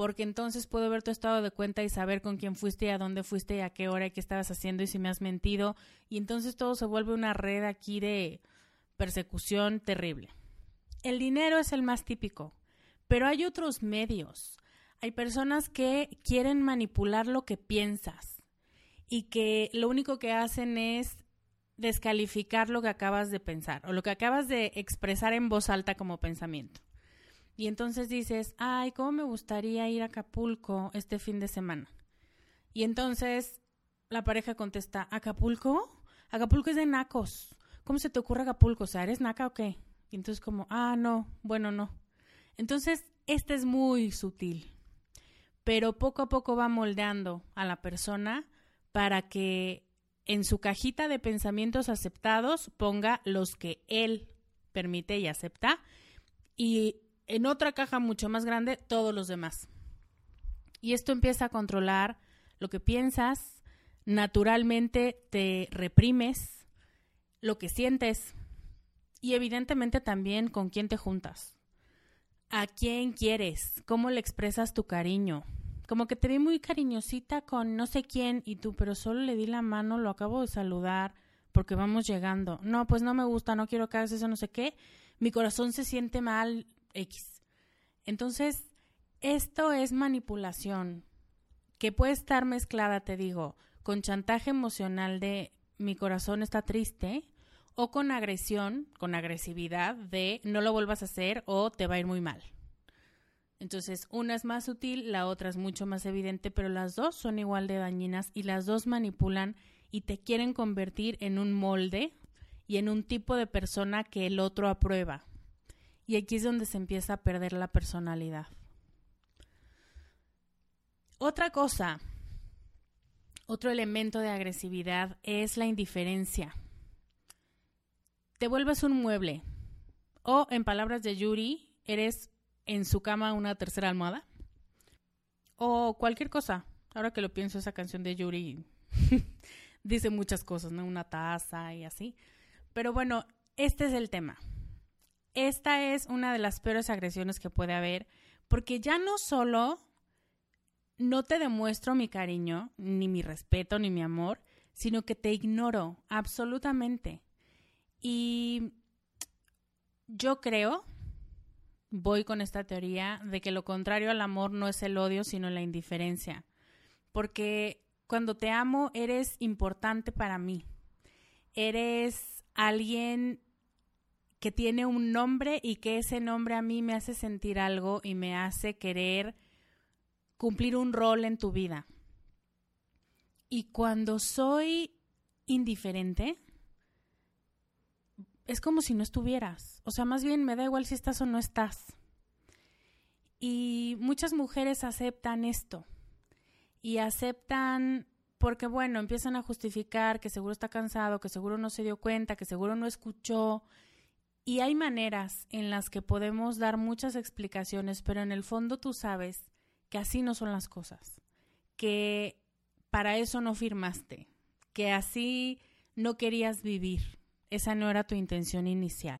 porque 0.01 0.23
entonces 0.23 0.65
puedo 0.65 0.89
ver 0.89 1.03
tu 1.03 1.11
estado 1.11 1.43
de 1.43 1.51
cuenta 1.51 1.83
y 1.83 1.89
saber 1.89 2.23
con 2.23 2.37
quién 2.37 2.55
fuiste 2.55 2.85
y 2.85 2.89
a 2.89 2.97
dónde 2.97 3.21
fuiste 3.21 3.57
y 3.57 3.59
a 3.59 3.69
qué 3.69 3.87
hora 3.87 4.07
y 4.07 4.09
qué 4.09 4.19
estabas 4.19 4.49
haciendo 4.49 4.81
y 4.81 4.87
si 4.87 4.97
me 4.97 5.09
has 5.09 5.21
mentido. 5.21 5.75
Y 6.09 6.17
entonces 6.17 6.57
todo 6.57 6.73
se 6.73 6.87
vuelve 6.87 7.13
una 7.13 7.35
red 7.35 7.63
aquí 7.63 7.99
de 7.99 8.41
persecución 8.97 9.79
terrible. 9.79 10.29
El 11.03 11.19
dinero 11.19 11.59
es 11.59 11.71
el 11.71 11.83
más 11.83 12.03
típico, 12.03 12.55
pero 13.07 13.27
hay 13.27 13.45
otros 13.45 13.83
medios. 13.83 14.57
Hay 15.01 15.11
personas 15.11 15.69
que 15.69 16.17
quieren 16.23 16.63
manipular 16.63 17.27
lo 17.27 17.45
que 17.45 17.57
piensas 17.57 18.41
y 19.07 19.29
que 19.29 19.69
lo 19.71 19.87
único 19.87 20.17
que 20.17 20.31
hacen 20.31 20.79
es 20.79 21.15
descalificar 21.77 22.71
lo 22.71 22.81
que 22.81 22.89
acabas 22.89 23.29
de 23.29 23.39
pensar 23.39 23.83
o 23.85 23.93
lo 23.93 24.01
que 24.01 24.09
acabas 24.09 24.47
de 24.47 24.71
expresar 24.73 25.33
en 25.33 25.47
voz 25.47 25.69
alta 25.69 25.93
como 25.93 26.19
pensamiento. 26.19 26.81
Y 27.55 27.67
entonces 27.67 28.09
dices, 28.09 28.55
ay, 28.57 28.91
¿cómo 28.91 29.11
me 29.11 29.23
gustaría 29.23 29.89
ir 29.89 30.01
a 30.01 30.05
Acapulco 30.05 30.91
este 30.93 31.19
fin 31.19 31.39
de 31.39 31.47
semana? 31.47 31.87
Y 32.73 32.83
entonces 32.83 33.61
la 34.09 34.23
pareja 34.23 34.55
contesta, 34.55 35.07
¿Acapulco? 35.11 36.01
Acapulco 36.29 36.69
es 36.69 36.75
de 36.75 36.85
nacos. 36.85 37.55
¿Cómo 37.83 37.99
se 37.99 38.09
te 38.09 38.19
ocurre 38.19 38.43
Acapulco? 38.43 38.85
O 38.85 38.87
sea, 38.87 39.03
¿eres 39.03 39.21
naca 39.21 39.47
o 39.47 39.53
qué? 39.53 39.77
Y 40.09 40.15
entonces 40.15 40.41
como, 40.41 40.67
ah, 40.69 40.95
no, 40.97 41.27
bueno, 41.43 41.71
no. 41.71 41.97
Entonces, 42.57 43.05
este 43.27 43.53
es 43.53 43.65
muy 43.65 44.11
sutil, 44.11 44.71
pero 45.63 45.97
poco 45.97 46.21
a 46.21 46.29
poco 46.29 46.55
va 46.55 46.67
moldeando 46.67 47.43
a 47.55 47.65
la 47.65 47.81
persona 47.81 48.45
para 48.91 49.29
que 49.29 49.87
en 50.25 50.43
su 50.43 50.59
cajita 50.59 51.07
de 51.07 51.19
pensamientos 51.19 51.89
aceptados 51.89 52.71
ponga 52.77 53.21
los 53.25 53.55
que 53.55 53.83
él 53.87 54.29
permite 54.71 55.17
y 55.17 55.27
acepta 55.27 55.79
y 56.55 57.01
en 57.31 57.45
otra 57.45 57.71
caja 57.71 57.99
mucho 57.99 58.27
más 58.27 58.43
grande 58.43 58.75
todos 58.75 59.15
los 59.15 59.27
demás. 59.29 59.69
Y 60.81 60.93
esto 60.93 61.13
empieza 61.13 61.45
a 61.45 61.49
controlar 61.49 62.19
lo 62.59 62.69
que 62.69 62.81
piensas, 62.81 63.63
naturalmente 64.05 65.17
te 65.29 65.69
reprimes, 65.71 66.67
lo 67.39 67.57
que 67.57 67.69
sientes 67.69 68.35
y 69.21 69.33
evidentemente 69.33 70.01
también 70.01 70.49
con 70.49 70.69
quién 70.69 70.89
te 70.89 70.97
juntas, 70.97 71.57
a 72.49 72.67
quién 72.67 73.13
quieres, 73.13 73.81
cómo 73.85 74.09
le 74.09 74.19
expresas 74.19 74.73
tu 74.73 74.85
cariño. 74.85 75.45
Como 75.87 76.07
que 76.07 76.17
te 76.17 76.27
vi 76.27 76.37
muy 76.37 76.59
cariñosita 76.59 77.41
con 77.41 77.77
no 77.77 77.87
sé 77.87 78.03
quién 78.03 78.43
y 78.45 78.57
tú, 78.57 78.75
pero 78.75 78.93
solo 78.93 79.21
le 79.21 79.37
di 79.37 79.45
la 79.45 79.61
mano, 79.61 79.97
lo 79.97 80.09
acabo 80.09 80.41
de 80.41 80.47
saludar 80.47 81.13
porque 81.53 81.75
vamos 81.75 82.07
llegando. 82.07 82.59
No, 82.61 82.87
pues 82.87 83.01
no 83.01 83.13
me 83.13 83.23
gusta, 83.23 83.55
no 83.55 83.67
quiero 83.67 83.87
que 83.87 83.97
hagas 83.97 84.11
eso, 84.11 84.27
no 84.27 84.35
sé 84.35 84.49
qué. 84.49 84.75
Mi 85.19 85.31
corazón 85.31 85.71
se 85.71 85.85
siente 85.85 86.19
mal, 86.21 86.65
X. 86.93 87.41
Entonces, 88.05 88.63
esto 89.19 89.71
es 89.71 89.91
manipulación 89.91 91.05
que 91.77 91.91
puede 91.91 92.13
estar 92.13 92.45
mezclada, 92.45 93.01
te 93.01 93.17
digo, 93.17 93.55
con 93.83 94.01
chantaje 94.01 94.51
emocional 94.51 95.19
de 95.19 95.51
mi 95.77 95.95
corazón 95.95 96.43
está 96.43 96.61
triste 96.61 97.27
o 97.75 97.91
con 97.91 98.11
agresión, 98.11 98.87
con 98.99 99.15
agresividad 99.15 99.95
de 99.95 100.41
no 100.43 100.61
lo 100.61 100.71
vuelvas 100.71 101.01
a 101.01 101.05
hacer 101.05 101.43
o 101.45 101.71
te 101.71 101.87
va 101.87 101.95
a 101.95 101.99
ir 101.99 102.05
muy 102.05 102.21
mal. 102.21 102.41
Entonces, 103.59 104.07
una 104.09 104.33
es 104.33 104.43
más 104.43 104.65
sutil, 104.65 105.11
la 105.11 105.27
otra 105.27 105.49
es 105.49 105.57
mucho 105.57 105.85
más 105.85 106.05
evidente, 106.05 106.49
pero 106.49 106.69
las 106.69 106.95
dos 106.95 107.15
son 107.15 107.37
igual 107.37 107.67
de 107.67 107.75
dañinas 107.75 108.31
y 108.33 108.43
las 108.43 108.65
dos 108.65 108.87
manipulan 108.87 109.55
y 109.91 110.01
te 110.01 110.19
quieren 110.19 110.53
convertir 110.53 111.17
en 111.19 111.37
un 111.37 111.53
molde 111.53 112.13
y 112.65 112.77
en 112.77 112.89
un 112.89 113.03
tipo 113.03 113.35
de 113.35 113.47
persona 113.47 114.03
que 114.03 114.25
el 114.25 114.39
otro 114.39 114.67
aprueba. 114.67 115.25
Y 116.11 116.17
aquí 116.17 116.35
es 116.35 116.43
donde 116.43 116.65
se 116.65 116.75
empieza 116.75 117.13
a 117.13 117.23
perder 117.23 117.53
la 117.53 117.69
personalidad. 117.69 118.47
Otra 121.19 121.51
cosa, 121.51 122.01
otro 123.45 123.71
elemento 123.71 124.19
de 124.19 124.27
agresividad 124.27 125.17
es 125.23 125.55
la 125.55 125.67
indiferencia. 125.67 126.53
Te 128.39 128.49
vuelves 128.49 128.83
un 128.83 128.91
mueble 128.91 129.41
o, 130.21 130.47
en 130.49 130.65
palabras 130.65 131.01
de 131.01 131.15
Yuri, 131.15 131.69
eres 131.85 132.29
en 132.65 132.83
su 132.83 133.01
cama 133.01 133.31
una 133.31 133.55
tercera 133.55 133.87
almohada 133.87 134.25
o 135.55 135.97
cualquier 135.97 136.29
cosa. 136.29 136.65
Ahora 136.93 137.13
que 137.13 137.21
lo 137.21 137.33
pienso, 137.33 137.57
esa 137.57 137.71
canción 137.71 138.03
de 138.03 138.17
Yuri 138.17 138.65
dice 139.83 140.09
muchas 140.09 140.43
cosas, 140.43 140.73
¿no? 140.73 140.85
Una 140.85 141.05
taza 141.05 141.73
y 141.73 141.85
así. 141.85 142.17
Pero 142.73 142.91
bueno, 142.91 143.25
este 143.55 143.85
es 143.85 143.93
el 143.93 144.09
tema. 144.09 144.37
Esta 145.33 145.93
es 145.93 146.07
una 146.07 146.33
de 146.33 146.39
las 146.39 146.59
peores 146.59 146.89
agresiones 146.89 147.39
que 147.39 147.49
puede 147.49 147.73
haber, 147.73 148.07
porque 148.47 148.79
ya 148.79 148.97
no 148.97 149.17
solo 149.17 149.79
no 150.97 151.23
te 151.23 151.39
demuestro 151.39 151.95
mi 151.95 152.07
cariño, 152.09 152.71
ni 152.77 153.07
mi 153.07 153.21
respeto, 153.21 153.79
ni 153.79 153.89
mi 153.89 154.03
amor, 154.03 154.41
sino 154.73 155.03
que 155.03 155.15
te 155.15 155.31
ignoro 155.31 155.97
absolutamente. 156.09 157.21
Y 158.01 158.73
yo 160.07 160.41
creo, 160.41 160.83
voy 161.89 162.23
con 162.23 162.41
esta 162.41 162.63
teoría, 162.63 163.21
de 163.23 163.41
que 163.41 163.51
lo 163.51 163.63
contrario 163.63 164.11
al 164.11 164.21
amor 164.21 164.51
no 164.51 164.67
es 164.67 164.83
el 164.83 164.97
odio, 164.97 165.23
sino 165.23 165.49
la 165.49 165.61
indiferencia. 165.61 166.45
Porque 167.11 167.83
cuando 168.07 168.35
te 168.35 168.49
amo, 168.49 168.91
eres 168.93 169.35
importante 169.39 170.11
para 170.11 170.37
mí. 170.37 170.65
Eres 171.53 172.43
alguien 172.53 173.41
que 174.41 174.51
tiene 174.51 174.87
un 174.87 175.11
nombre 175.11 175.59
y 175.61 175.75
que 175.77 175.99
ese 175.99 176.19
nombre 176.19 176.55
a 176.55 176.63
mí 176.63 176.81
me 176.81 176.95
hace 176.95 177.13
sentir 177.13 177.59
algo 177.59 178.01
y 178.03 178.15
me 178.15 178.35
hace 178.35 178.75
querer 178.75 179.35
cumplir 180.35 180.75
un 180.75 180.93
rol 180.93 181.25
en 181.25 181.37
tu 181.37 181.51
vida. 181.51 181.85
Y 183.49 183.65
cuando 183.65 184.17
soy 184.17 184.95
indiferente, 185.45 186.39
es 188.47 188.61
como 188.61 188.81
si 188.81 188.95
no 188.95 189.03
estuvieras. 189.03 189.79
O 189.83 189.91
sea, 189.91 190.05
más 190.05 190.23
bien 190.23 190.43
me 190.43 190.55
da 190.55 190.63
igual 190.63 190.85
si 190.85 190.95
estás 190.95 191.21
o 191.21 191.27
no 191.27 191.37
estás. 191.37 191.95
Y 193.39 193.95
muchas 193.99 194.33
mujeres 194.33 194.83
aceptan 194.83 195.45
esto. 195.45 195.85
Y 196.81 196.97
aceptan 196.97 198.07
porque, 198.39 198.65
bueno, 198.65 198.99
empiezan 198.99 199.35
a 199.35 199.43
justificar 199.43 200.19
que 200.19 200.31
seguro 200.31 200.51
está 200.51 200.67
cansado, 200.67 201.19
que 201.19 201.29
seguro 201.29 201.59
no 201.59 201.69
se 201.69 201.83
dio 201.83 201.97
cuenta, 201.97 202.35
que 202.35 202.45
seguro 202.45 202.75
no 202.75 202.87
escuchó. 202.87 203.63
Y 204.43 204.59
hay 204.61 204.73
maneras 204.75 205.47
en 205.51 205.69
las 205.69 205.89
que 205.89 206.01
podemos 206.01 206.57
dar 206.57 206.77
muchas 206.77 207.15
explicaciones, 207.15 208.01
pero 208.01 208.21
en 208.21 208.31
el 208.31 208.43
fondo 208.43 208.77
tú 208.77 208.93
sabes 208.93 209.51
que 209.89 209.97
así 209.97 210.21
no 210.21 210.33
son 210.33 210.51
las 210.51 210.67
cosas, 210.67 211.21
que 211.77 212.37
para 212.89 213.17
eso 213.17 213.39
no 213.41 213.53
firmaste, 213.53 214.27
que 214.73 214.91
así 214.91 215.59
no 215.95 216.17
querías 216.17 216.63
vivir. 216.63 217.19
Esa 217.49 217.75
no 217.75 217.89
era 217.89 218.03
tu 218.05 218.15
intención 218.15 218.67
inicial. 218.67 219.19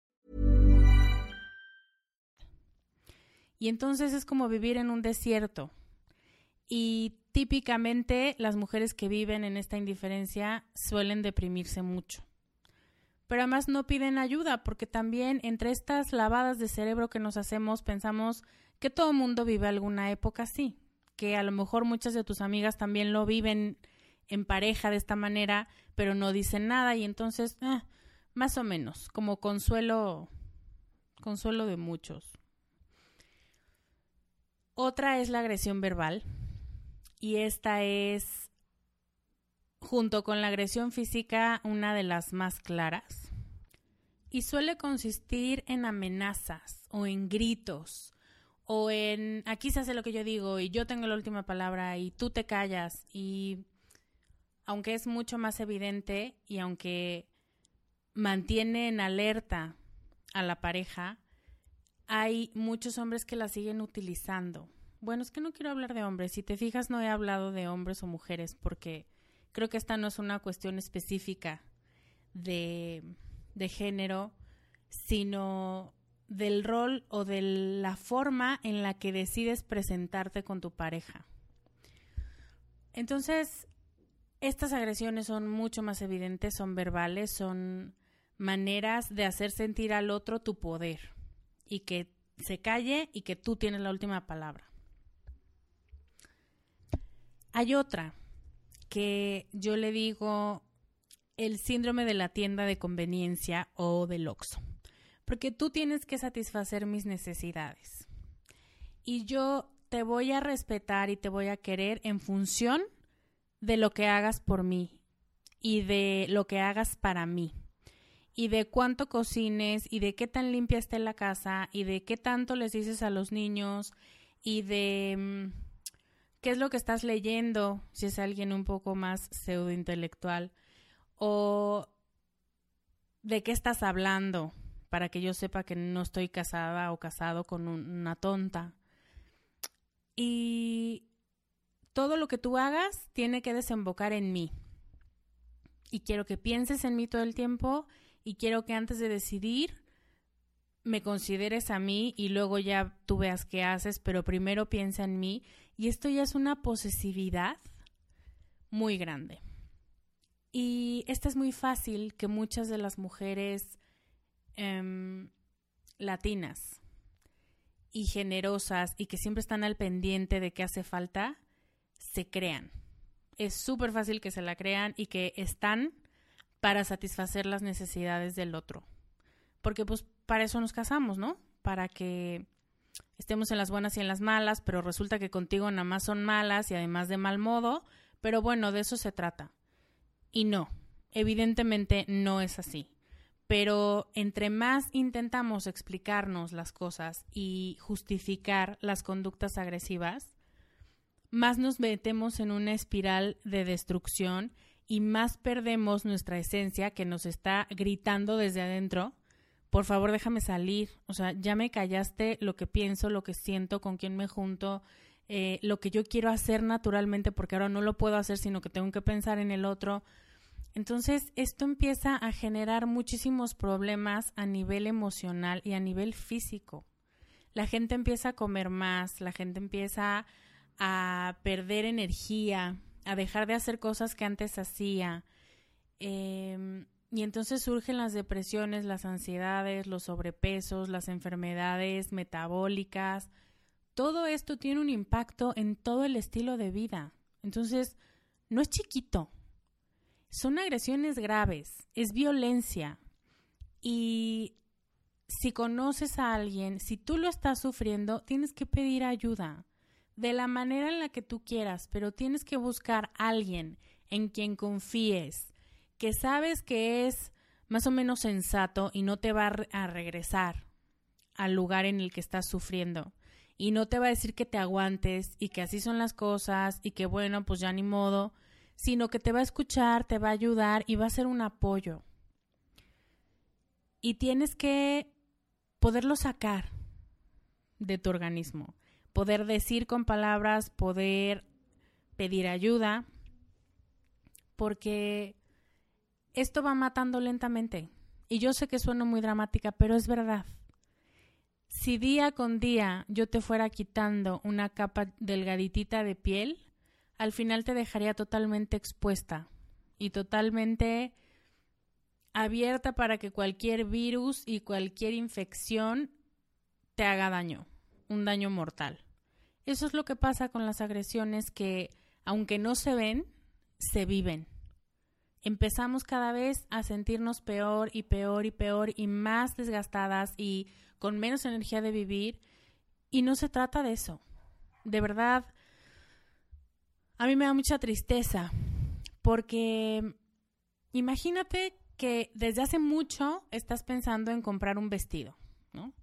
Y 3.61 3.69
entonces 3.69 4.11
es 4.13 4.25
como 4.25 4.49
vivir 4.49 4.77
en 4.77 4.89
un 4.89 5.03
desierto. 5.03 5.69
Y 6.67 7.19
típicamente 7.31 8.35
las 8.39 8.55
mujeres 8.55 8.95
que 8.95 9.07
viven 9.07 9.43
en 9.43 9.55
esta 9.55 9.77
indiferencia 9.77 10.65
suelen 10.73 11.21
deprimirse 11.21 11.83
mucho. 11.83 12.23
Pero 13.27 13.43
además 13.43 13.67
no 13.67 13.85
piden 13.85 14.17
ayuda 14.17 14.63
porque 14.63 14.87
también 14.87 15.39
entre 15.43 15.69
estas 15.69 16.11
lavadas 16.11 16.57
de 16.57 16.67
cerebro 16.67 17.11
que 17.11 17.19
nos 17.19 17.37
hacemos 17.37 17.83
pensamos 17.83 18.43
que 18.79 18.89
todo 18.89 19.13
mundo 19.13 19.45
vive 19.45 19.67
alguna 19.67 20.09
época 20.09 20.41
así, 20.41 20.79
que 21.15 21.37
a 21.37 21.43
lo 21.43 21.51
mejor 21.51 21.85
muchas 21.85 22.15
de 22.15 22.23
tus 22.23 22.41
amigas 22.41 22.79
también 22.79 23.13
lo 23.13 23.27
viven 23.27 23.77
en 24.27 24.43
pareja 24.43 24.89
de 24.89 24.95
esta 24.95 25.15
manera, 25.15 25.67
pero 25.93 26.15
no 26.15 26.31
dicen 26.31 26.67
nada 26.67 26.95
y 26.95 27.03
entonces, 27.03 27.59
eh, 27.61 27.83
más 28.33 28.57
o 28.57 28.63
menos, 28.63 29.07
como 29.09 29.37
consuelo, 29.37 30.29
consuelo 31.21 31.67
de 31.67 31.77
muchos. 31.77 32.40
Otra 34.83 35.19
es 35.19 35.29
la 35.29 35.41
agresión 35.41 35.79
verbal 35.79 36.23
y 37.19 37.35
esta 37.35 37.83
es, 37.83 38.49
junto 39.79 40.23
con 40.23 40.41
la 40.41 40.47
agresión 40.47 40.91
física, 40.91 41.61
una 41.63 41.93
de 41.93 42.01
las 42.01 42.33
más 42.33 42.59
claras. 42.59 43.29
Y 44.31 44.41
suele 44.41 44.77
consistir 44.77 45.63
en 45.67 45.85
amenazas 45.85 46.87
o 46.89 47.05
en 47.05 47.29
gritos 47.29 48.15
o 48.65 48.89
en 48.89 49.43
aquí 49.45 49.69
se 49.69 49.81
hace 49.81 49.93
lo 49.93 50.01
que 50.01 50.13
yo 50.13 50.23
digo 50.23 50.59
y 50.59 50.71
yo 50.71 50.87
tengo 50.87 51.05
la 51.05 51.13
última 51.13 51.43
palabra 51.43 51.99
y 51.99 52.09
tú 52.09 52.31
te 52.31 52.47
callas 52.47 53.05
y 53.13 53.59
aunque 54.65 54.95
es 54.95 55.05
mucho 55.05 55.37
más 55.37 55.59
evidente 55.59 56.39
y 56.47 56.57
aunque 56.57 57.29
mantiene 58.15 58.87
en 58.87 58.99
alerta 58.99 59.75
a 60.33 60.41
la 60.41 60.59
pareja, 60.59 61.19
hay 62.13 62.51
muchos 62.55 62.97
hombres 62.97 63.23
que 63.23 63.37
la 63.37 63.47
siguen 63.47 63.79
utilizando. 63.79 64.67
Bueno, 64.99 65.23
es 65.23 65.31
que 65.31 65.39
no 65.39 65.53
quiero 65.53 65.71
hablar 65.71 65.93
de 65.93 66.03
hombres. 66.03 66.33
Si 66.33 66.43
te 66.43 66.57
fijas, 66.57 66.89
no 66.89 66.99
he 66.99 67.07
hablado 67.07 67.53
de 67.53 67.69
hombres 67.69 68.03
o 68.03 68.07
mujeres 68.07 68.53
porque 68.53 69.07
creo 69.53 69.69
que 69.69 69.77
esta 69.77 69.95
no 69.95 70.07
es 70.07 70.19
una 70.19 70.39
cuestión 70.39 70.77
específica 70.77 71.63
de, 72.33 73.01
de 73.55 73.69
género, 73.69 74.33
sino 74.89 75.93
del 76.27 76.65
rol 76.65 77.05
o 77.07 77.23
de 77.23 77.41
la 77.41 77.95
forma 77.95 78.59
en 78.61 78.83
la 78.83 78.93
que 78.93 79.13
decides 79.13 79.63
presentarte 79.63 80.43
con 80.43 80.59
tu 80.59 80.71
pareja. 80.71 81.25
Entonces, 82.91 83.69
estas 84.41 84.73
agresiones 84.73 85.27
son 85.27 85.47
mucho 85.47 85.81
más 85.81 86.01
evidentes, 86.01 86.55
son 86.55 86.75
verbales, 86.75 87.31
son 87.31 87.95
maneras 88.37 89.15
de 89.15 89.23
hacer 89.23 89.49
sentir 89.51 89.93
al 89.93 90.09
otro 90.09 90.41
tu 90.41 90.59
poder 90.59 91.20
y 91.71 91.79
que 91.79 92.13
se 92.37 92.59
calle 92.59 93.09
y 93.13 93.21
que 93.21 93.37
tú 93.37 93.55
tienes 93.55 93.79
la 93.79 93.91
última 93.91 94.27
palabra. 94.27 94.69
Hay 97.53 97.75
otra 97.75 98.13
que 98.89 99.47
yo 99.53 99.77
le 99.77 99.93
digo 99.93 100.63
el 101.37 101.57
síndrome 101.59 102.03
de 102.03 102.13
la 102.13 102.27
tienda 102.27 102.65
de 102.65 102.77
conveniencia 102.77 103.69
o 103.75 104.05
del 104.05 104.27
OXO 104.27 104.61
porque 105.23 105.49
tú 105.49 105.69
tienes 105.69 106.05
que 106.05 106.17
satisfacer 106.17 106.85
mis 106.85 107.05
necesidades. 107.05 108.05
Y 109.05 109.23
yo 109.23 109.71
te 109.87 110.03
voy 110.03 110.33
a 110.33 110.41
respetar 110.41 111.09
y 111.09 111.15
te 111.15 111.29
voy 111.29 111.47
a 111.47 111.55
querer 111.55 112.01
en 112.03 112.19
función 112.19 112.81
de 113.61 113.77
lo 113.77 113.91
que 113.91 114.07
hagas 114.07 114.41
por 114.41 114.63
mí 114.63 114.99
y 115.61 115.83
de 115.83 116.25
lo 116.27 116.47
que 116.47 116.59
hagas 116.59 116.97
para 116.97 117.25
mí 117.25 117.60
y 118.35 118.47
de 118.47 118.65
cuánto 118.65 119.09
cocines 119.09 119.87
y 119.89 119.99
de 119.99 120.15
qué 120.15 120.27
tan 120.27 120.51
limpia 120.51 120.77
esté 120.77 120.99
la 120.99 121.13
casa 121.13 121.69
y 121.71 121.83
de 121.83 122.03
qué 122.03 122.17
tanto 122.17 122.55
les 122.55 122.71
dices 122.71 123.03
a 123.03 123.09
los 123.09 123.31
niños 123.31 123.93
y 124.41 124.61
de 124.61 125.15
mm, 125.17 125.53
qué 126.41 126.51
es 126.51 126.57
lo 126.57 126.69
que 126.69 126.77
estás 126.77 127.03
leyendo 127.03 127.81
si 127.91 128.07
es 128.07 128.19
alguien 128.19 128.53
un 128.53 128.65
poco 128.65 128.95
más 128.95 129.27
pseudo 129.31 129.71
intelectual 129.71 130.51
o 131.15 131.87
de 133.21 133.43
qué 133.43 133.51
estás 133.51 133.83
hablando 133.83 134.53
para 134.89 135.09
que 135.09 135.21
yo 135.21 135.33
sepa 135.33 135.63
que 135.63 135.75
no 135.75 136.01
estoy 136.01 136.27
casada 136.27 136.91
o 136.91 136.97
casado 136.97 137.45
con 137.45 137.67
una 137.67 138.15
tonta. 138.15 138.73
Y 140.17 141.05
todo 141.93 142.17
lo 142.17 142.27
que 142.27 142.37
tú 142.37 142.57
hagas 142.57 143.07
tiene 143.13 143.41
que 143.41 143.53
desembocar 143.53 144.11
en 144.11 144.33
mí. 144.33 144.51
Y 145.91 146.01
quiero 146.01 146.25
que 146.25 146.37
pienses 146.37 146.83
en 146.83 146.97
mí 146.97 147.07
todo 147.07 147.23
el 147.23 147.35
tiempo 147.35 147.87
y 148.23 148.35
quiero 148.35 148.65
que 148.65 148.73
antes 148.73 148.99
de 148.99 149.09
decidir 149.09 149.81
me 150.83 151.01
consideres 151.01 151.69
a 151.69 151.79
mí 151.79 152.13
y 152.17 152.29
luego 152.29 152.57
ya 152.57 152.97
tú 153.05 153.17
veas 153.17 153.45
qué 153.45 153.63
haces, 153.63 153.99
pero 153.99 154.23
primero 154.23 154.69
piensa 154.69 155.03
en 155.03 155.19
mí. 155.19 155.43
Y 155.77 155.87
esto 155.89 156.09
ya 156.09 156.23
es 156.23 156.33
una 156.33 156.61
posesividad 156.61 157.57
muy 158.71 158.97
grande. 158.97 159.41
Y 160.51 161.05
esta 161.07 161.29
es 161.29 161.35
muy 161.35 161.51
fácil 161.51 162.15
que 162.15 162.27
muchas 162.27 162.67
de 162.67 162.77
las 162.77 162.97
mujeres 162.97 163.79
Em, 164.55 165.31
latinas 165.97 166.81
y 167.91 168.05
generosas 168.05 168.93
y 168.97 169.05
que 169.05 169.17
siempre 169.17 169.39
están 169.39 169.63
al 169.63 169.75
pendiente 169.75 170.39
de 170.39 170.51
qué 170.51 170.63
hace 170.63 170.83
falta, 170.83 171.39
se 171.93 172.29
crean. 172.29 172.71
Es 173.37 173.53
súper 173.53 173.91
fácil 173.91 174.19
que 174.19 174.31
se 174.31 174.41
la 174.41 174.55
crean 174.55 174.93
y 174.97 175.07
que 175.07 175.33
están 175.35 175.93
para 176.61 176.85
satisfacer 176.85 177.45
las 177.45 177.61
necesidades 177.61 178.35
del 178.35 178.55
otro. 178.55 178.83
Porque 179.61 179.85
pues 179.85 180.05
para 180.25 180.45
eso 180.45 180.61
nos 180.61 180.71
casamos, 180.71 181.17
¿no? 181.17 181.37
Para 181.61 181.89
que 181.89 182.47
estemos 183.17 183.51
en 183.51 183.57
las 183.57 183.69
buenas 183.69 183.97
y 183.97 183.99
en 183.99 184.07
las 184.07 184.21
malas, 184.21 184.61
pero 184.61 184.81
resulta 184.81 185.19
que 185.19 185.29
contigo 185.29 185.69
nada 185.69 185.83
más 185.83 186.03
son 186.03 186.23
malas 186.23 186.71
y 186.71 186.75
además 186.75 187.09
de 187.09 187.17
mal 187.17 187.37
modo, 187.37 187.83
pero 188.21 188.41
bueno, 188.41 188.71
de 188.71 188.79
eso 188.79 188.95
se 188.95 189.11
trata. 189.11 189.51
Y 190.31 190.45
no, 190.45 190.69
evidentemente 191.11 192.05
no 192.07 192.39
es 192.39 192.57
así 192.57 192.87
pero 193.51 194.09
entre 194.13 194.49
más 194.49 194.87
intentamos 194.93 195.67
explicarnos 195.67 196.53
las 196.53 196.71
cosas 196.71 197.25
y 197.33 197.75
justificar 197.81 198.77
las 198.79 199.03
conductas 199.03 199.57
agresivas, 199.57 200.37
más 201.31 201.57
nos 201.57 201.81
metemos 201.81 202.39
en 202.39 202.51
una 202.51 202.71
espiral 202.71 203.41
de 203.43 203.65
destrucción 203.65 204.53
y 204.91 204.99
más 204.99 205.37
perdemos 205.37 206.03
nuestra 206.03 206.37
esencia 206.37 206.91
que 206.91 207.05
nos 207.05 207.25
está 207.25 207.65
gritando 207.69 208.35
desde 208.35 208.61
adentro. 208.61 209.13
Por 209.69 209.85
favor, 209.85 210.11
déjame 210.11 210.41
salir. 210.41 210.89
O 211.05 211.13
sea, 211.13 211.31
ya 211.31 211.55
me 211.55 211.71
callaste 211.71 212.37
lo 212.41 212.57
que 212.57 212.67
pienso, 212.67 213.09
lo 213.09 213.23
que 213.23 213.33
siento, 213.33 213.79
con 213.79 213.95
quién 213.95 214.17
me 214.17 214.27
junto, 214.27 214.83
eh, 215.29 215.59
lo 215.61 215.79
que 215.79 215.91
yo 215.91 216.03
quiero 216.03 216.29
hacer 216.29 216.61
naturalmente, 216.61 217.31
porque 217.31 217.55
ahora 217.55 217.69
no 217.69 217.79
lo 217.79 217.97
puedo 217.97 218.17
hacer, 218.17 218.37
sino 218.37 218.59
que 218.59 218.69
tengo 218.69 218.91
que 218.91 219.01
pensar 219.01 219.39
en 219.39 219.51
el 219.51 219.63
otro. 219.63 220.03
Entonces, 220.75 221.31
esto 221.37 221.63
empieza 221.63 222.17
a 222.17 222.33
generar 222.33 222.85
muchísimos 222.85 223.55
problemas 223.55 224.33
a 224.35 224.45
nivel 224.45 224.87
emocional 224.87 225.61
y 225.63 225.71
a 225.71 225.79
nivel 225.79 226.13
físico. 226.13 226.85
La 227.53 227.65
gente 227.65 227.95
empieza 227.95 228.27
a 228.27 228.33
comer 228.33 228.69
más, 228.69 229.21
la 229.21 229.31
gente 229.31 229.57
empieza 229.57 230.25
a 230.79 231.37
perder 231.43 231.85
energía, 231.85 232.77
a 233.05 233.15
dejar 233.15 233.47
de 233.47 233.53
hacer 233.53 233.79
cosas 233.79 234.15
que 234.15 234.25
antes 234.25 234.57
hacía. 234.57 235.23
Em, 235.99 236.85
y 237.11 237.23
entonces 237.23 237.63
surgen 237.63 237.97
las 237.97 238.13
depresiones, 238.13 238.85
las 238.85 239.05
ansiedades, 239.05 239.87
los 239.87 240.03
sobrepesos, 240.03 240.89
las 240.89 241.07
enfermedades 241.07 242.11
metabólicas. 242.11 243.29
Todo 243.93 244.25
esto 244.25 244.57
tiene 244.57 244.81
un 244.81 244.89
impacto 244.89 245.53
en 245.55 245.75
todo 245.75 246.05
el 246.05 246.15
estilo 246.15 246.57
de 246.57 246.71
vida. 246.71 247.13
Entonces, 247.43 247.97
no 248.49 248.61
es 248.61 248.69
chiquito. 248.69 249.31
Son 250.29 250.57
agresiones 250.57 251.19
graves, 251.19 251.87
es 251.93 252.13
violencia. 252.13 252.99
Y 253.81 254.55
si 255.27 255.51
conoces 255.51 256.19
a 256.19 256.33
alguien, 256.33 256.79
si 256.79 256.97
tú 256.97 257.17
lo 257.17 257.27
estás 257.27 257.59
sufriendo, 257.59 258.21
tienes 258.21 258.53
que 258.53 258.65
pedir 258.65 259.03
ayuda 259.03 259.65
de 260.21 260.33
la 260.33 260.45
manera 260.45 260.87
en 260.87 260.99
la 260.99 261.09
que 261.09 261.23
tú 261.23 261.43
quieras, 261.43 261.89
pero 261.91 262.11
tienes 262.11 262.45
que 262.45 262.55
buscar 262.55 263.09
a 263.17 263.29
alguien 263.29 263.79
en 264.11 264.29
quien 264.29 264.55
confíes, 264.55 265.51
que 265.97 266.13
sabes 266.13 266.61
que 266.61 267.07
es 267.07 267.31
más 267.67 267.87
o 267.87 267.91
menos 267.91 268.19
sensato 268.19 268.91
y 268.93 269.01
no 269.01 269.17
te 269.17 269.33
va 269.33 269.47
a 269.47 269.87
regresar 269.87 270.67
al 271.33 271.53
lugar 271.53 271.85
en 271.85 271.99
el 271.99 272.11
que 272.13 272.19
estás 272.19 272.45
sufriendo. 272.45 273.13
Y 273.57 273.71
no 273.71 273.87
te 273.87 273.97
va 273.97 274.05
a 274.05 274.09
decir 274.09 274.35
que 274.35 274.45
te 274.45 274.59
aguantes 274.59 275.35
y 275.39 275.49
que 275.49 275.63
así 275.63 275.81
son 275.81 275.97
las 275.97 276.13
cosas 276.13 276.81
y 276.83 276.91
que 276.91 277.07
bueno, 277.07 277.43
pues 277.43 277.59
ya 277.59 277.73
ni 277.73 277.81
modo, 277.81 278.35
sino 278.75 279.07
que 279.07 279.17
te 279.17 279.31
va 279.31 279.39
a 279.39 279.43
escuchar, 279.43 280.03
te 280.03 280.19
va 280.19 280.29
a 280.29 280.33
ayudar 280.33 280.83
y 280.85 280.97
va 280.97 281.07
a 281.07 281.09
ser 281.09 281.25
un 281.25 281.41
apoyo. 281.41 282.03
Y 284.01 284.15
tienes 284.15 284.55
que 284.55 285.11
poderlo 285.79 286.15
sacar 286.15 286.71
de 287.79 287.97
tu 287.97 288.11
organismo 288.11 288.75
poder 289.13 289.45
decir 289.45 289.87
con 289.87 290.05
palabras, 290.05 290.69
poder 290.69 291.43
pedir 292.15 292.47
ayuda, 292.47 293.05
porque 294.55 295.35
esto 296.33 296.61
va 296.63 296.73
matando 296.75 297.19
lentamente. 297.19 297.89
Y 298.29 298.39
yo 298.39 298.53
sé 298.53 298.67
que 298.67 298.79
suena 298.79 299.03
muy 299.03 299.19
dramática, 299.21 299.71
pero 299.71 299.95
es 299.95 300.07
verdad. 300.07 300.45
Si 301.67 301.97
día 301.97 302.31
con 302.31 302.59
día 302.59 303.05
yo 303.07 303.27
te 303.27 303.41
fuera 303.41 303.69
quitando 303.69 304.41
una 304.43 304.69
capa 304.69 305.13
delgaditita 305.19 306.03
de 306.03 306.15
piel, 306.15 306.59
al 307.17 307.31
final 307.31 307.63
te 307.63 307.73
dejaría 307.73 308.13
totalmente 308.13 308.77
expuesta 308.77 309.47
y 309.97 310.09
totalmente 310.09 311.13
abierta 312.33 312.93
para 312.93 313.17
que 313.17 313.31
cualquier 313.31 313.85
virus 313.85 314.43
y 314.45 314.61
cualquier 314.61 315.13
infección 315.13 316.11
te 316.95 317.03
haga 317.03 317.29
daño 317.29 317.65
un 318.11 318.25
daño 318.25 318.49
mortal. 318.49 318.99
Eso 319.65 319.85
es 319.85 319.93
lo 319.93 320.05
que 320.05 320.15
pasa 320.15 320.49
con 320.49 320.65
las 320.65 320.81
agresiones 320.81 321.49
que, 321.49 321.91
aunque 322.25 322.59
no 322.59 322.75
se 322.75 322.93
ven, 322.93 323.25
se 323.79 324.05
viven. 324.05 324.47
Empezamos 325.43 326.03
cada 326.03 326.33
vez 326.33 326.67
a 326.69 326.83
sentirnos 326.83 327.41
peor 327.41 327.89
y 327.93 328.03
peor 328.03 328.45
y 328.45 328.51
peor 328.51 328.91
y 328.95 329.07
más 329.07 329.55
desgastadas 329.55 330.33
y 330.37 330.67
con 330.99 331.19
menos 331.19 331.45
energía 331.45 331.81
de 331.81 331.91
vivir. 331.91 332.39
Y 333.09 333.21
no 333.23 333.35
se 333.35 333.49
trata 333.49 333.81
de 333.81 333.93
eso. 333.93 334.21
De 334.83 335.01
verdad, 335.01 335.45
a 337.17 337.27
mí 337.27 337.35
me 337.35 337.45
da 337.45 337.53
mucha 337.53 337.79
tristeza 337.79 338.51
porque 339.21 340.15
imagínate 340.91 341.77
que 341.97 342.31
desde 342.33 342.63
hace 342.63 342.79
mucho 342.79 343.45
estás 343.51 343.83
pensando 343.83 344.31
en 344.31 344.41
comprar 344.41 344.77
un 344.77 344.89
vestido, 344.89 345.37
¿no? 345.71 345.93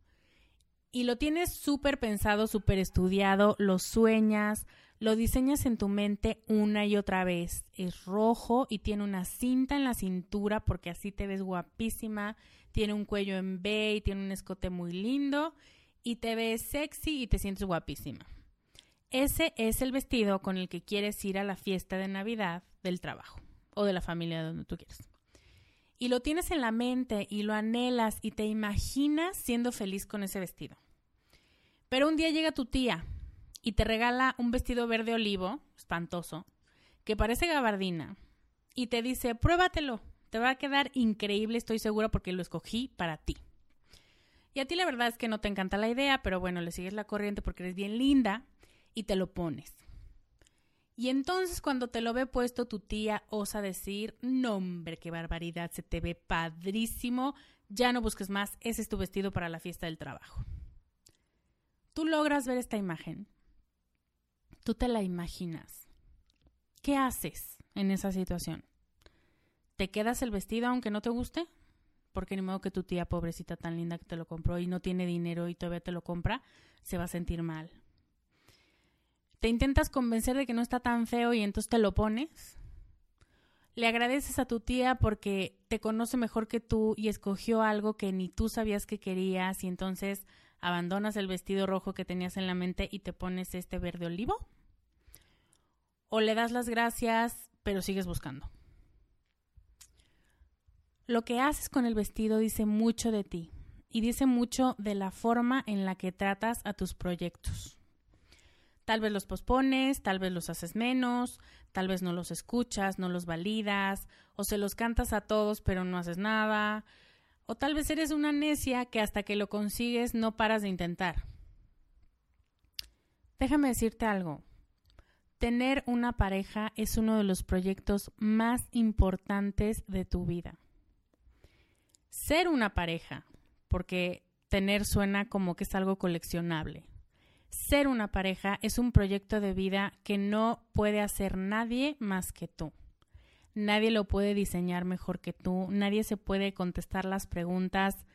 Y 0.93 1.05
lo 1.05 1.17
tienes 1.17 1.53
súper 1.53 1.99
pensado, 1.99 2.47
súper 2.47 2.79
estudiado, 2.79 3.57
lo 3.59 3.79
sueñas, 3.79 4.67
lo 4.99 5.17
diseñas 5.17 5.67
en 5.67 5.77
tu 5.77 5.89
mente 5.89 6.43
una 6.49 6.87
y 6.87 6.97
otra 6.97 7.25
vez. 7.25 7.65
Es 7.75 8.05
rojo 8.05 8.67
y 8.69 8.81
tiene 8.81 9.05
una 9.05 9.25
cinta 9.25 9.77
en 9.77 9.85
la 9.85 9.95
cintura 9.95 10.61
porque 10.61 10.91
así 10.91 11.13
te 11.13 11.27
ves 11.27 11.43
guapísima, 11.43 12.37
tiene 12.73 12.95
un 12.95 13.05
cuello 13.05 13.37
en 13.37 13.63
B 13.63 13.95
y 13.97 14.01
tiene 14.01 14.25
un 14.25 14.33
escote 14.33 14.71
muy 14.71 14.93
lindo 14.93 15.55
y 16.03 16.17
te 16.17 16.35
ves 16.35 16.63
sexy 16.63 17.23
y 17.23 17.27
te 17.27 17.39
sientes 17.39 17.65
guapísima. 17.65 18.27
Ese 19.11 19.55
es 19.57 19.83
el 19.83 19.93
vestido 19.93 20.41
con 20.41 20.59
el 20.59 20.69
que 20.69 20.83
quieres 20.83 21.25
ir 21.25 21.39
a 21.39 21.45
la 21.45 21.57
fiesta 21.57 21.97
de 21.97 22.09
Navidad 22.09 22.63
del 22.83 23.01
trabajo 23.01 23.41
o 23.75 23.85
de 23.85 23.93
la 23.93 24.01
familia 24.01 24.43
donde 24.43 24.65
tú 24.65 24.77
quieras. 24.77 25.18
Y 25.99 26.09
lo 26.09 26.21
tienes 26.21 26.51
en 26.51 26.61
la 26.61 26.71
mente 26.71 27.27
y 27.29 27.43
lo 27.43 27.55
anhelas 27.55 28.19
y 28.23 28.31
te 28.31 28.47
imaginas 28.47 29.37
siendo 29.37 29.73
feliz 29.73 30.07
con 30.07 30.23
ese 30.23 30.39
vestido. 30.39 30.77
Pero 31.89 32.09
un 32.09 32.17
día 32.17 32.31
llega 32.31 32.53
tu 32.53 32.67
tía 32.67 33.05
y 33.63 33.73
te 33.73 33.85
regala 33.85 34.35
un 34.39 34.51
vestido 34.51 34.87
verde 34.87 35.15
olivo, 35.15 35.61
espantoso, 35.77 36.47
que 37.05 37.17
parece 37.17 37.47
gabardina, 37.47 38.17
y 38.75 38.89
te 38.89 39.03
dice, 39.03 39.35
pruébatelo, 39.35 40.01
te 40.31 40.39
va 40.39 40.51
a 40.51 40.55
quedar 40.55 40.91
increíble, 40.95 41.59
estoy 41.59 41.79
segura, 41.79 42.11
porque 42.11 42.33
lo 42.33 42.43
escogí 42.43 42.93
para 42.97 43.17
ti. 43.17 43.37
Y 44.55 44.61
a 44.61 44.67
ti 44.67 44.77
la 44.77 44.85
verdad 44.85 45.09
es 45.09 45.19
que 45.19 45.29
no 45.29 45.41
te 45.41 45.49
encanta 45.49 45.79
la 45.79 45.89
idea, 45.89 46.23
pero 46.23 46.39
bueno, 46.39 46.61
le 46.61 46.71
sigues 46.71 46.93
la 46.93 47.05
corriente 47.05 47.43
porque 47.43 47.63
eres 47.63 47.75
bien 47.75 47.99
linda 47.99 48.45
y 48.95 49.05
te 49.05 49.17
lo 49.17 49.33
pones. 49.33 49.75
Y 50.99 51.09
entonces 51.09 51.63
cuando 51.63 51.89
te 51.89 52.03
lo 52.03 52.13
ve 52.13 52.27
puesto, 52.27 52.67
tu 52.67 52.81
tía 52.81 53.23
osa 53.31 53.63
decir, 53.63 54.19
no 54.21 54.57
hombre, 54.57 54.99
qué 54.99 55.11
barbaridad, 55.11 55.71
se 55.71 55.83
te 55.83 56.01
ve 56.01 56.15
padrísimo, 56.15 57.35
ya 57.71 57.95
no 57.95 58.03
busques 58.03 58.29
más, 58.29 58.59
ese 58.61 58.83
es 58.83 58.91
tu 58.91 58.99
vestido 58.99 59.33
para 59.33 59.49
la 59.49 59.61
fiesta 59.61 59.87
del 59.87 59.97
trabajo 59.97 60.45
tú 61.99 62.05
logras 62.05 62.47
ver 62.47 62.59
esta 62.59 62.77
imagen, 62.77 63.27
tú 64.63 64.75
te 64.75 64.87
la 64.87 65.03
imaginas. 65.03 65.89
¿Qué 66.81 66.97
haces 66.97 67.57
en 67.75 67.91
esa 67.91 68.13
situación? 68.13 68.65
¿Te 69.75 69.91
quedas 69.91 70.23
el 70.23 70.31
vestido 70.31 70.69
aunque 70.69 70.93
no 70.93 71.03
te 71.03 71.11
guste? 71.11 71.49
Porque 72.13 72.37
ni 72.37 72.43
modo 72.43 72.61
que 72.61 72.71
tu 72.71 72.85
tía 72.85 73.07
pobrecita 73.07 73.57
tan 73.57 73.77
linda 73.77 73.99
que 73.99 74.05
te 74.05 74.15
lo 74.15 74.29
compró 74.29 74.61
y 74.61 74.69
no 74.69 74.79
tiene 74.79 75.07
dinero 75.07 75.49
y 75.49 75.57
todavía 75.57 75.81
te 75.81 75.91
lo 75.91 76.03
compra, 76.03 76.41
se 76.85 76.99
va 76.99 77.03
a 77.03 77.09
sentir 77.09 77.43
mal. 77.43 77.69
¿Te 79.41 79.49
intentas 79.49 79.89
convencer 79.89 80.37
de 80.37 80.47
que 80.47 80.55
no 80.55 80.63
está 80.63 80.81
tan 80.81 81.07
feo 81.07 81.33
y 81.33 81.43
entonces 81.43 81.69
te 81.69 81.79
lo 81.79 81.95
pones? 81.95 82.59
Le 83.77 83.87
agradeces 83.87 84.41
a 84.41 84.47
tu 84.47 84.59
tía 84.59 84.97
porque 84.97 85.61
te 85.69 85.79
conoce 85.79 86.17
mejor 86.17 86.49
que 86.49 86.59
tú 86.59 86.95
y 86.97 87.09
escogió 87.09 87.63
algo 87.63 87.97
que 87.97 88.13
ni 88.13 88.29
tú 88.29 88.49
sabías 88.49 88.87
que 88.87 88.99
querías 88.99 89.63
y 89.63 89.69
entonces 89.69 90.27
abandonas 90.61 91.17
el 91.17 91.29
vestido 91.29 91.67
rojo 91.67 91.95
que 91.95 92.05
tenías 92.05 92.37
en 92.37 92.49
la 92.49 92.55
mente 92.55 92.89
y 92.91 93.01
te 93.01 93.13
pones 93.13 93.55
este 93.55 93.79
verde 93.79 94.07
olivo? 94.07 94.49
¿O 96.09 96.21
le 96.21 96.35
das 96.35 96.51
las 96.51 96.69
gracias 96.69 97.51
pero 97.63 97.81
sigues 97.81 98.07
buscando? 98.07 98.51
Lo 101.07 101.25
que 101.25 101.41
haces 101.41 101.69
con 101.69 101.87
el 101.87 101.95
vestido 101.95 102.39
dice 102.39 102.67
mucho 102.67 103.13
de 103.13 103.23
ti 103.23 103.53
y 103.91 104.01
dice 104.01 104.27
mucho 104.27 104.75
de 104.79 104.97
la 104.97 105.13
forma 105.13 105.63
en 105.69 105.85
la 105.85 105.95
que 105.95 106.11
tratas 106.11 106.61
a 106.65 106.73
tus 106.73 106.95
proyectos. 106.95 107.78
Tal 108.89 109.01
vez 109.01 109.13
los 109.13 109.27
pospones, 109.27 110.01
tal 110.01 110.19
vez 110.19 110.33
los 110.33 110.49
haces 110.49 110.75
menos, 110.75 111.41
tal 111.73 111.89
vez 111.89 112.01
no 112.01 112.15
los 112.15 112.31
escuchas, 112.31 112.99
no 112.99 113.11
los 113.11 113.27
validas, 113.27 114.09
o 114.35 114.45
se 114.45 114.57
los 114.57 114.75
cantas 114.75 115.13
a 115.13 115.21
todos 115.21 115.61
pero 115.61 115.85
no 115.85 115.99
haces 115.99 116.17
nada, 116.17 116.87
o 117.45 117.55
tal 117.55 117.75
vez 117.75 117.91
eres 117.91 118.13
una 118.13 118.33
necia 118.33 118.87
que 118.87 119.03
hasta 119.03 119.25
que 119.25 119.37
lo 119.37 119.51
consigues 119.51 120.15
no 120.15 120.39
paras 120.39 120.63
de 120.63 120.71
intentar. 120.71 121.27
Déjame 123.39 123.69
decirte 123.69 124.07
algo. 124.07 124.43
Tener 125.37 125.83
una 125.85 126.15
pareja 126.15 126.73
es 126.75 126.97
uno 126.97 127.19
de 127.19 127.25
los 127.25 127.43
proyectos 127.43 128.11
más 128.17 128.69
importantes 128.73 129.85
de 129.87 130.07
tu 130.07 130.25
vida. 130.25 130.59
Ser 132.09 132.49
una 132.49 132.73
pareja, 132.73 133.27
porque 133.69 134.25
tener 134.49 134.87
suena 134.87 135.29
como 135.29 135.57
que 135.57 135.65
es 135.65 135.75
algo 135.75 135.99
coleccionable. 135.99 136.87
Ser 137.51 137.89
una 137.89 138.09
pareja 138.09 138.59
es 138.63 138.79
un 138.79 138.93
proyecto 138.93 139.41
de 139.41 139.55
vida 139.55 139.93
que 140.05 140.19
no 140.19 140.67
puede 140.73 141.01
hacer 141.01 141.37
nadie 141.37 141.97
más 141.99 142.33
que 142.33 142.49
tú. 142.49 142.73
Nadie 143.55 143.91
lo 143.91 144.05
puede 144.05 144.35
diseñar 144.35 144.85
mejor 144.85 145.21
que 145.21 145.33
tú, 145.33 145.67
nadie 145.71 146.05
se 146.05 146.17
puede 146.17 146.55
contestar 146.55 147.05
las 147.05 147.27
preguntas 147.27 148.07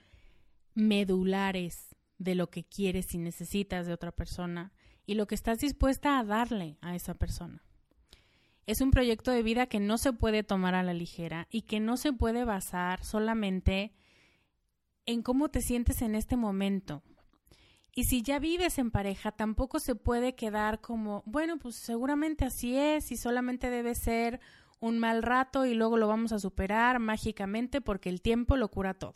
medulares 0.74 1.96
de 2.18 2.36
lo 2.36 2.50
que 2.50 2.64
quieres 2.64 3.14
y 3.14 3.18
necesitas 3.18 3.86
de 3.86 3.94
otra 3.94 4.12
persona 4.12 4.72
y 5.06 5.16
lo 5.16 5.28
que 5.28 5.36
estás 5.36 5.60
dispuesta 5.60 6.18
a 6.18 6.24
darle 6.24 6.78
a 6.82 6.96
esa 6.96 7.14
persona. 7.14 7.62
Es 8.66 8.80
un 8.80 8.92
proyecto 8.92 9.32
de 9.32 9.44
vida 9.44 9.68
que 9.68 9.82
no 9.82 9.98
se 9.98 10.14
puede 10.14 10.44
tomar 10.44 10.76
a 10.76 10.84
la 10.84 10.94
ligera 10.94 11.48
y 11.52 11.64
que 11.64 11.82
no 11.82 11.98
se 11.98 12.14
puede 12.14 12.46
basar 12.46 13.04
solamente 13.04 13.94
en 15.06 15.22
cómo 15.22 15.50
te 15.50 15.62
sientes 15.62 16.02
en 16.02 16.16
este 16.16 16.38
momento. 16.38 17.04
Y 17.96 18.06
si 18.06 18.24
ya 18.24 18.40
vives 18.40 18.80
en 18.80 18.90
pareja, 18.90 19.32
tampoco 19.32 19.80
se 19.80 19.94
puede 19.94 20.34
quedar 20.34 20.82
como, 20.82 21.22
bueno, 21.28 21.60
pues 21.60 21.76
seguramente 21.76 22.44
así 22.44 22.76
es 22.76 23.12
y 23.12 23.18
solamente 23.18 23.70
debe 23.70 23.94
ser 23.94 24.40
un 24.80 24.98
mal 24.98 25.22
rato 25.22 25.66
y 25.66 25.76
luego 25.76 25.98
lo 25.98 26.08
vamos 26.08 26.32
a 26.32 26.40
superar 26.40 27.00
mágicamente 27.00 27.82
porque 27.82 28.10
el 28.10 28.22
tiempo 28.22 28.58
lo 28.58 28.70
cura 28.70 28.96
todo. 28.96 29.14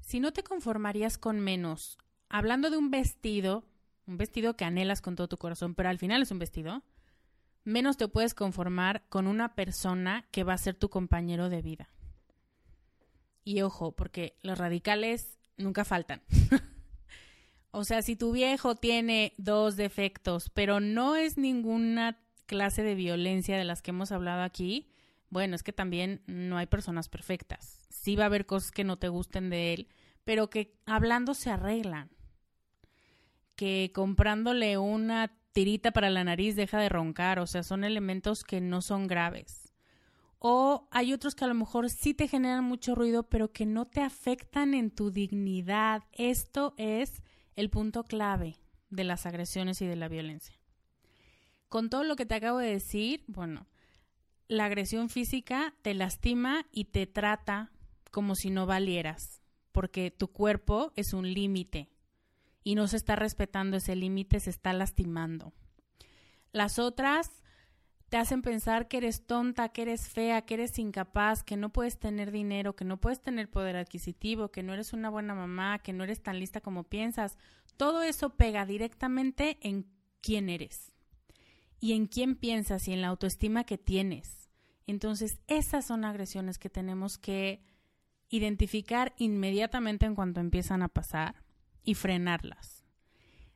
Si 0.00 0.18
no 0.18 0.32
te 0.32 0.42
conformarías 0.42 1.16
con 1.16 1.38
menos, 1.38 1.96
hablando 2.28 2.70
de 2.70 2.76
un 2.76 2.90
vestido, 2.90 3.64
un 4.06 4.18
vestido 4.18 4.56
que 4.56 4.64
anhelas 4.64 5.00
con 5.00 5.14
todo 5.14 5.28
tu 5.28 5.38
corazón, 5.38 5.76
pero 5.76 5.88
al 5.88 5.98
final 5.98 6.22
es 6.22 6.32
un 6.32 6.40
vestido, 6.40 6.82
menos 7.62 7.96
te 7.96 8.08
puedes 8.08 8.34
conformar 8.34 9.04
con 9.08 9.28
una 9.28 9.54
persona 9.54 10.26
que 10.32 10.42
va 10.42 10.54
a 10.54 10.58
ser 10.58 10.74
tu 10.74 10.90
compañero 10.90 11.48
de 11.48 11.62
vida. 11.62 11.88
Y 13.44 13.62
ojo, 13.62 13.92
porque 13.92 14.36
los 14.42 14.58
radicales 14.58 15.38
nunca 15.62 15.84
faltan. 15.84 16.22
o 17.70 17.84
sea, 17.84 18.02
si 18.02 18.16
tu 18.16 18.32
viejo 18.32 18.74
tiene 18.74 19.32
dos 19.38 19.76
defectos, 19.76 20.50
pero 20.50 20.80
no 20.80 21.16
es 21.16 21.38
ninguna 21.38 22.18
clase 22.46 22.82
de 22.82 22.94
violencia 22.94 23.56
de 23.56 23.64
las 23.64 23.82
que 23.82 23.90
hemos 23.90 24.12
hablado 24.12 24.42
aquí, 24.42 24.90
bueno, 25.30 25.56
es 25.56 25.62
que 25.62 25.72
también 25.72 26.20
no 26.26 26.58
hay 26.58 26.66
personas 26.66 27.08
perfectas. 27.08 27.86
Sí 27.88 28.16
va 28.16 28.24
a 28.24 28.26
haber 28.26 28.44
cosas 28.44 28.70
que 28.70 28.84
no 28.84 28.98
te 28.98 29.08
gusten 29.08 29.48
de 29.48 29.72
él, 29.72 29.88
pero 30.24 30.50
que 30.50 30.74
hablando 30.84 31.32
se 31.32 31.50
arreglan. 31.50 32.10
Que 33.56 33.92
comprándole 33.94 34.76
una 34.76 35.32
tirita 35.52 35.92
para 35.92 36.10
la 36.10 36.24
nariz 36.24 36.56
deja 36.56 36.78
de 36.78 36.88
roncar, 36.88 37.38
o 37.38 37.46
sea, 37.46 37.62
son 37.62 37.84
elementos 37.84 38.44
que 38.44 38.60
no 38.60 38.82
son 38.82 39.06
graves. 39.06 39.71
O 40.44 40.88
hay 40.90 41.12
otros 41.12 41.36
que 41.36 41.44
a 41.44 41.46
lo 41.46 41.54
mejor 41.54 41.88
sí 41.88 42.14
te 42.14 42.26
generan 42.26 42.64
mucho 42.64 42.96
ruido, 42.96 43.22
pero 43.22 43.52
que 43.52 43.64
no 43.64 43.86
te 43.86 44.00
afectan 44.00 44.74
en 44.74 44.90
tu 44.90 45.12
dignidad. 45.12 46.02
Esto 46.10 46.74
es 46.78 47.22
el 47.54 47.70
punto 47.70 48.02
clave 48.02 48.56
de 48.90 49.04
las 49.04 49.24
agresiones 49.24 49.80
y 49.82 49.86
de 49.86 49.94
la 49.94 50.08
violencia. 50.08 50.58
Con 51.68 51.90
todo 51.90 52.02
lo 52.02 52.16
que 52.16 52.26
te 52.26 52.34
acabo 52.34 52.58
de 52.58 52.72
decir, 52.72 53.22
bueno, 53.28 53.68
la 54.48 54.64
agresión 54.64 55.10
física 55.10 55.76
te 55.80 55.94
lastima 55.94 56.66
y 56.72 56.86
te 56.86 57.06
trata 57.06 57.70
como 58.10 58.34
si 58.34 58.50
no 58.50 58.66
valieras, 58.66 59.42
porque 59.70 60.10
tu 60.10 60.32
cuerpo 60.32 60.92
es 60.96 61.12
un 61.12 61.32
límite 61.32 61.88
y 62.64 62.74
no 62.74 62.88
se 62.88 62.96
está 62.96 63.14
respetando 63.14 63.76
ese 63.76 63.94
límite, 63.94 64.40
se 64.40 64.50
está 64.50 64.72
lastimando. 64.72 65.52
Las 66.50 66.80
otras 66.80 67.41
te 68.12 68.18
hacen 68.18 68.42
pensar 68.42 68.88
que 68.88 68.98
eres 68.98 69.24
tonta, 69.26 69.70
que 69.70 69.80
eres 69.80 70.10
fea, 70.10 70.42
que 70.42 70.52
eres 70.52 70.78
incapaz, 70.78 71.42
que 71.42 71.56
no 71.56 71.72
puedes 71.72 71.98
tener 71.98 72.30
dinero, 72.30 72.76
que 72.76 72.84
no 72.84 73.00
puedes 73.00 73.22
tener 73.22 73.48
poder 73.48 73.74
adquisitivo, 73.74 74.50
que 74.50 74.62
no 74.62 74.74
eres 74.74 74.92
una 74.92 75.08
buena 75.08 75.34
mamá, 75.34 75.78
que 75.78 75.94
no 75.94 76.04
eres 76.04 76.22
tan 76.22 76.38
lista 76.38 76.60
como 76.60 76.84
piensas. 76.84 77.38
Todo 77.78 78.02
eso 78.02 78.36
pega 78.36 78.66
directamente 78.66 79.56
en 79.62 79.86
quién 80.20 80.50
eres 80.50 80.92
y 81.80 81.94
en 81.94 82.06
quién 82.06 82.36
piensas 82.36 82.86
y 82.86 82.92
en 82.92 83.00
la 83.00 83.08
autoestima 83.08 83.64
que 83.64 83.78
tienes. 83.78 84.50
Entonces, 84.86 85.38
esas 85.46 85.86
son 85.86 86.04
agresiones 86.04 86.58
que 86.58 86.68
tenemos 86.68 87.16
que 87.16 87.64
identificar 88.28 89.14
inmediatamente 89.16 90.04
en 90.04 90.14
cuanto 90.14 90.40
empiezan 90.40 90.82
a 90.82 90.88
pasar 90.88 91.36
y 91.82 91.94
frenarlas. 91.94 92.84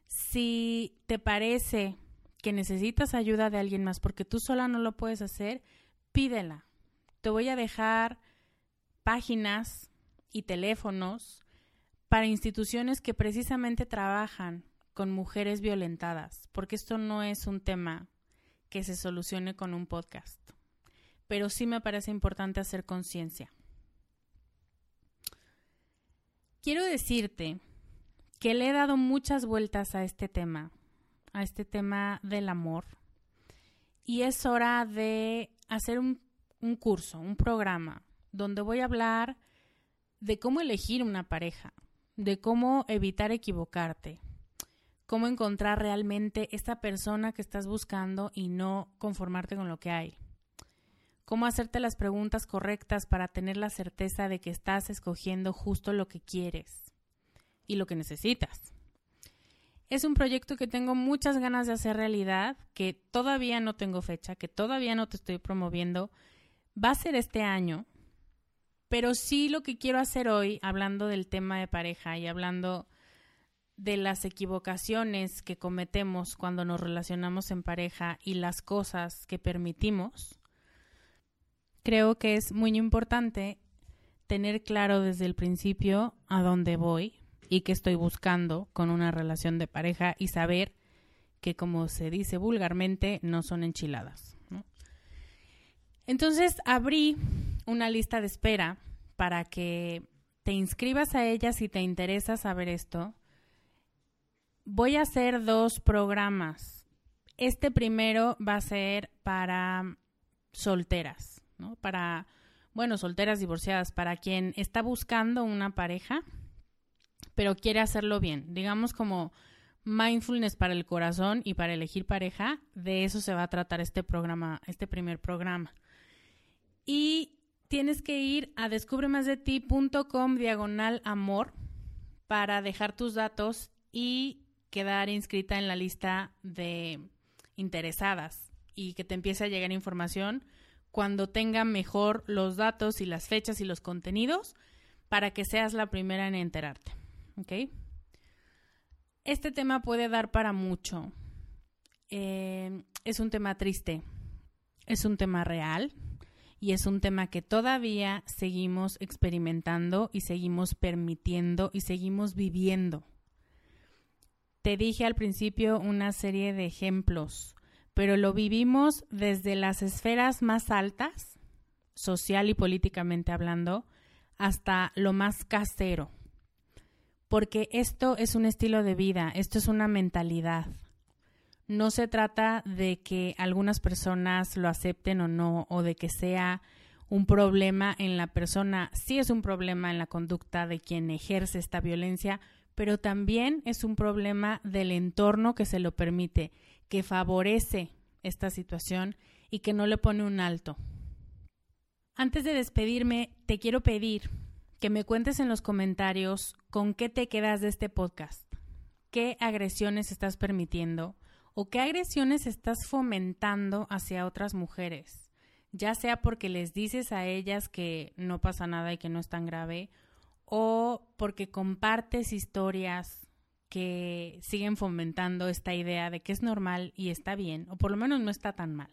Si 0.07 1.03
te 1.05 1.19
parece 1.19 1.99
que 2.47 2.53
necesitas 2.53 3.13
ayuda 3.13 3.51
de 3.51 3.59
alguien 3.59 3.83
más 3.83 3.99
porque 3.99 4.25
tú 4.25 4.39
sola 4.39 4.69
no 4.69 4.79
lo 4.79 4.93
puedes 4.93 5.21
hacer, 5.21 5.65
pídela. 6.13 6.65
Te 7.21 7.29
voy 7.29 7.49
a 7.49 7.57
dejar 7.57 8.21
páginas 9.03 9.91
y 10.31 10.43
teléfonos 10.43 11.45
para 12.07 12.27
instituciones 12.27 13.01
que 13.01 13.15
precisamente 13.15 13.85
trabajan 13.85 14.63
con 14.95 15.11
mujeres 15.11 15.61
violentadas, 15.61 16.49
porque 16.53 16.77
esto 16.77 16.99
no 16.99 17.25
es 17.25 17.49
un 17.49 17.61
tema 17.61 18.11
que 18.69 18.85
se 18.85 18.95
solucione 18.95 19.57
con 19.57 19.75
un 19.75 19.89
podcast, 19.89 20.39
pero 21.27 21.49
sí 21.49 21.67
me 21.67 21.81
parece 21.81 22.13
importante 22.13 22.61
hacer 22.61 22.85
conciencia. 22.85 23.53
Quiero 26.63 26.85
decirte 26.85 27.59
que 28.39 28.55
le 28.55 28.69
he 28.69 28.73
dado 28.73 28.97
muchas 28.97 29.47
vueltas 29.47 29.97
a 29.97 30.05
este 30.05 30.29
tema, 30.29 30.71
a 31.37 31.43
este 31.43 31.67
tema 31.67 32.19
del 32.23 32.49
amor. 32.49 32.87
Y 34.05 34.23
es 34.23 34.47
hora 34.47 34.87
de 34.87 35.51
hacer 35.69 35.99
un, 35.99 36.23
un, 36.61 36.77
curso, 36.77 37.21
un 37.21 37.37
programa, 37.37 38.03
donde 38.33 38.63
voy 38.63 38.81
a 38.81 38.87
hablar 38.87 39.37
de 40.19 40.39
cómo 40.39 40.63
elegir 40.63 41.03
una 41.03 41.29
pareja, 41.29 41.75
de 42.17 42.41
cómo 42.41 42.87
evitar 42.89 43.33
equivocarte, 43.33 44.19
cómo 45.05 45.27
encontrar 45.27 45.79
realmente 45.79 46.49
esta 46.53 46.81
persona 46.81 47.33
que 47.33 47.43
estás 47.43 47.67
buscando 47.67 48.31
y 48.33 48.49
no 48.49 48.95
conformarte 48.97 49.57
con 49.57 49.69
lo 49.69 49.79
que 49.79 49.91
hay. 49.91 50.17
Cómo 51.27 51.45
hacerte 51.45 51.81
las 51.81 51.97
preguntas 51.97 52.47
correctas 52.47 53.05
para 53.05 53.29
tener 53.29 53.59
la 53.59 53.69
certeza 53.69 54.31
de 54.31 54.41
que 54.41 54.49
estás 54.49 54.89
escogiendo 54.89 55.53
justo 55.53 55.93
lo 55.93 56.09
que 56.09 56.23
quieres 56.23 56.95
y 57.67 57.77
lo 57.77 57.87
que 57.87 57.97
necesitas. 57.97 58.76
Es 59.89 60.05
un 60.05 60.15
proyecto 60.15 60.57
que 60.57 60.67
tengo 60.67 60.95
muchas 60.95 61.39
ganas 61.39 61.67
de 61.67 61.75
hacer 61.75 61.97
realidad, 61.97 62.57
que 62.75 62.93
todavía 62.93 63.61
no 63.61 63.77
tengo 63.77 64.03
fecha, 64.03 64.35
que 64.35 64.49
todavía 64.49 64.95
no 64.95 65.09
te 65.09 65.17
estoy 65.17 65.39
promoviendo. 65.39 66.11
Va 66.83 66.91
a 66.91 66.95
ser 66.97 67.15
este 67.15 67.43
año, 67.43 67.87
pero 68.89 69.15
sí 69.15 69.49
lo 69.49 69.63
que 69.63 69.79
quiero 69.79 70.01
hacer 70.01 70.29
hoy, 70.29 70.59
hablando 70.63 71.07
del 71.07 71.29
tema 71.29 71.61
de 71.61 71.69
pareja 71.69 72.19
y 72.19 72.27
hablando 72.27 72.89
de 73.77 73.97
las 73.97 74.25
equivocaciones 74.25 75.43
que 75.43 75.57
cometemos 75.57 76.35
cuando 76.37 76.65
nos 76.65 76.81
relacionamos 76.81 77.51
en 77.51 77.63
pareja 77.63 78.19
y 78.25 78.35
las 78.35 78.63
cosas 78.63 79.27
que 79.27 79.39
permitimos, 79.39 80.41
creo 81.83 82.19
que 82.19 82.35
es 82.35 82.53
muy 82.53 82.77
importante 82.77 83.59
tener 84.27 84.65
claro 84.65 85.01
desde 85.01 85.27
el 85.27 85.35
principio 85.35 86.15
a 86.27 86.43
dónde 86.43 86.77
voy, 86.77 87.26
y 87.49 87.63
que 87.63 87.73
estoy 87.73 87.95
buscando 87.95 88.69
con 88.73 88.91
una 88.91 89.11
relación 89.11 89.59
de 89.59 89.67
pareja 89.67 90.15
y 90.19 90.29
saber 90.29 90.73
que, 91.41 91.55
como 91.55 91.89
se 91.89 92.11
dice 92.11 92.37
vulgarmente, 92.37 93.21
no 93.23 93.43
son 93.43 93.63
enchiladas. 93.65 94.37
Entonces 96.07 96.57
abrí 96.65 97.17
una 97.67 97.91
lista 97.91 98.21
de 98.21 98.27
espera 98.27 98.79
para 99.17 99.45
que 99.45 100.03
te 100.45 100.53
inscribas 100.53 101.15
a 101.15 101.27
ella 101.27 101.53
si 101.53 101.69
te 101.69 101.81
interesa 101.81 102.37
saber 102.37 102.69
esto. 102.69 103.15
Voy 104.65 104.97
a 104.97 105.03
hacer 105.03 105.45
dos 105.45 105.81
programas. 105.81 106.85
Este 107.37 107.71
primero 107.71 108.37
va 108.47 108.55
a 108.55 108.61
ser 108.61 109.11
para 109.23 109.97
solteras, 110.53 111.43
¿no? 111.59 111.77
Para, 111.77 112.27
bueno, 112.73 112.99
solteras 112.99 113.41
divorciadas, 113.41 113.91
para 113.91 114.17
quien 114.17 114.55
está 114.57 114.83
buscando 114.83 115.43
una 115.43 115.75
pareja 115.75 116.23
pero 117.37 117.55
quiere 117.55 117.79
hacerlo 117.79 118.19
bien. 118.19 118.53
Digamos 118.53 118.93
como 118.93 119.33
mindfulness 119.85 120.57
para 120.57 120.73
el 120.73 120.85
corazón 120.85 121.43
y 121.45 121.55
para 121.55 121.75
elegir 121.75 122.07
pareja, 122.07 122.61
de 122.75 123.05
eso 123.05 123.21
se 123.21 123.35
va 123.35 123.45
a 123.45 123.49
tratar 123.49 123.81
este 123.81 124.03
programa, 124.03 124.61
este 124.67 124.89
primer 124.89 125.21
programa. 125.21 125.73
Y 126.85 127.39
tienes 127.69 128.03
que 128.03 128.19
ir 128.19 128.53
a 128.57 128.69
descubremasdeti.com 128.69 130.37
diagonal 130.37 131.03
amor 131.05 131.53
para 132.27 132.63
dejar 132.63 132.97
tus 132.97 133.15
datos 133.15 133.71
y 133.93 134.43
quedar 134.71 135.09
inscrita 135.09 135.59
en 135.59 135.69
la 135.69 135.77
lista 135.77 136.33
de 136.43 137.01
interesadas 137.55 138.51
y 138.75 138.95
que 138.95 139.05
te 139.05 139.15
empiece 139.15 139.45
a 139.45 139.49
llegar 139.49 139.73
información 139.73 140.45
cuando 140.91 141.29
tenga 141.29 141.65
mejor 141.65 142.25
los 142.27 142.57
datos 142.57 143.01
y 143.01 143.07
las 143.07 143.29
fechas 143.29 143.61
y 143.61 143.65
los 143.65 143.81
contenidos 143.81 144.55
para 145.09 145.31
que 145.31 145.45
seas 145.45 145.75
la 145.75 145.87
primera 145.87 146.27
en 146.27 146.35
enterarte. 146.35 146.93
Este 149.25 149.53
tema 149.53 149.83
puede 149.83 150.09
dar 150.09 150.31
para 150.31 150.53
mucho. 150.53 151.13
Eh, 152.09 152.83
es 153.05 153.21
un 153.21 153.31
tema 153.31 153.57
triste, 153.57 154.03
es 154.87 155.05
un 155.05 155.17
tema 155.17 155.45
real 155.45 155.93
y 156.61 156.73
es 156.73 156.87
un 156.87 157.01
tema 157.01 157.27
que 157.27 157.43
todavía 157.43 158.23
seguimos 158.27 158.97
experimentando 159.01 160.11
y 160.13 160.23
seguimos 160.23 160.75
permitiendo 160.75 161.71
y 161.73 161.83
seguimos 161.83 162.35
viviendo. 162.35 163.05
Te 164.63 164.77
dije 164.77 165.05
al 165.05 165.15
principio 165.15 165.79
una 165.79 166.13
serie 166.13 166.53
de 166.53 166.67
ejemplos, 166.67 167.55
pero 167.93 168.17
lo 168.17 168.33
vivimos 168.33 169.05
desde 169.11 169.57
las 169.57 169.83
esferas 169.83 170.43
más 170.43 170.71
altas, 170.71 171.39
social 171.95 172.49
y 172.49 172.55
políticamente 172.55 173.33
hablando, 173.33 173.87
hasta 174.39 174.93
lo 174.97 175.13
más 175.13 175.45
casero 175.45 176.16
porque 177.37 177.69
esto 177.71 178.17
es 178.17 178.35
un 178.35 178.47
estilo 178.47 178.83
de 178.83 178.95
vida, 178.95 179.31
esto 179.35 179.59
es 179.59 179.69
una 179.69 179.89
mentalidad. 179.89 180.69
No 181.69 181.91
se 181.91 182.09
trata 182.09 182.63
de 182.65 183.01
que 183.01 183.35
algunas 183.37 183.79
personas 183.79 184.57
lo 184.57 184.71
acepten 184.71 185.21
o 185.21 185.29
no, 185.29 185.67
o 185.69 185.83
de 185.83 185.97
que 185.97 186.09
sea 186.09 186.63
un 187.11 187.27
problema 187.27 187.95
en 187.99 188.17
la 188.17 188.27
persona. 188.27 188.91
Sí 188.95 189.19
es 189.19 189.29
un 189.29 189.43
problema 189.43 189.91
en 189.91 189.99
la 189.99 190.07
conducta 190.07 190.67
de 190.67 190.81
quien 190.81 191.11
ejerce 191.11 191.59
esta 191.59 191.83
violencia, 191.83 192.41
pero 192.75 192.97
también 192.97 193.61
es 193.67 193.85
un 193.85 193.97
problema 193.97 194.63
del 194.65 194.91
entorno 194.91 195.55
que 195.55 195.67
se 195.67 195.79
lo 195.79 195.93
permite, 195.93 196.53
que 196.89 197.03
favorece 197.03 197.91
esta 198.23 198.49
situación 198.49 199.15
y 199.51 199.59
que 199.59 199.75
no 199.75 199.87
le 199.87 199.99
pone 199.99 200.23
un 200.23 200.41
alto. 200.41 200.79
Antes 202.15 202.45
de 202.45 202.55
despedirme, 202.55 203.29
te 203.45 203.59
quiero 203.59 203.83
pedir 203.83 204.31
que 204.79 204.91
me 204.91 205.05
cuentes 205.05 205.41
en 205.41 205.49
los 205.49 205.63
comentarios 205.63 206.55
con 206.71 206.95
qué 206.95 207.09
te 207.09 207.29
quedas 207.29 207.61
de 207.61 207.69
este 207.69 207.89
podcast, 207.89 208.45
qué 209.11 209.37
agresiones 209.41 210.13
estás 210.13 210.37
permitiendo 210.37 211.17
o 211.55 211.71
qué 211.71 211.81
agresiones 211.81 212.47
estás 212.47 212.87
fomentando 212.87 213.87
hacia 213.89 214.27
otras 214.27 214.55
mujeres, 214.55 215.31
ya 215.73 215.95
sea 215.95 216.21
porque 216.21 216.49
les 216.49 216.75
dices 216.75 217.13
a 217.13 217.25
ellas 217.27 217.69
que 217.69 218.13
no 218.17 218.41
pasa 218.41 218.67
nada 218.67 218.93
y 218.93 218.99
que 218.99 219.09
no 219.09 219.19
es 219.19 219.29
tan 219.29 219.47
grave, 219.47 219.91
o 220.45 221.09
porque 221.17 221.51
compartes 221.51 222.33
historias 222.33 223.31
que 223.69 224.39
siguen 224.43 224.77
fomentando 224.77 225.49
esta 225.49 225.75
idea 225.75 226.11
de 226.11 226.21
que 226.21 226.33
es 226.33 226.43
normal 226.43 226.93
y 226.95 227.09
está 227.09 227.35
bien, 227.35 227.67
o 227.71 227.77
por 227.77 227.91
lo 227.91 227.97
menos 227.97 228.21
no 228.21 228.31
está 228.31 228.53
tan 228.53 228.75
mal. 228.75 228.91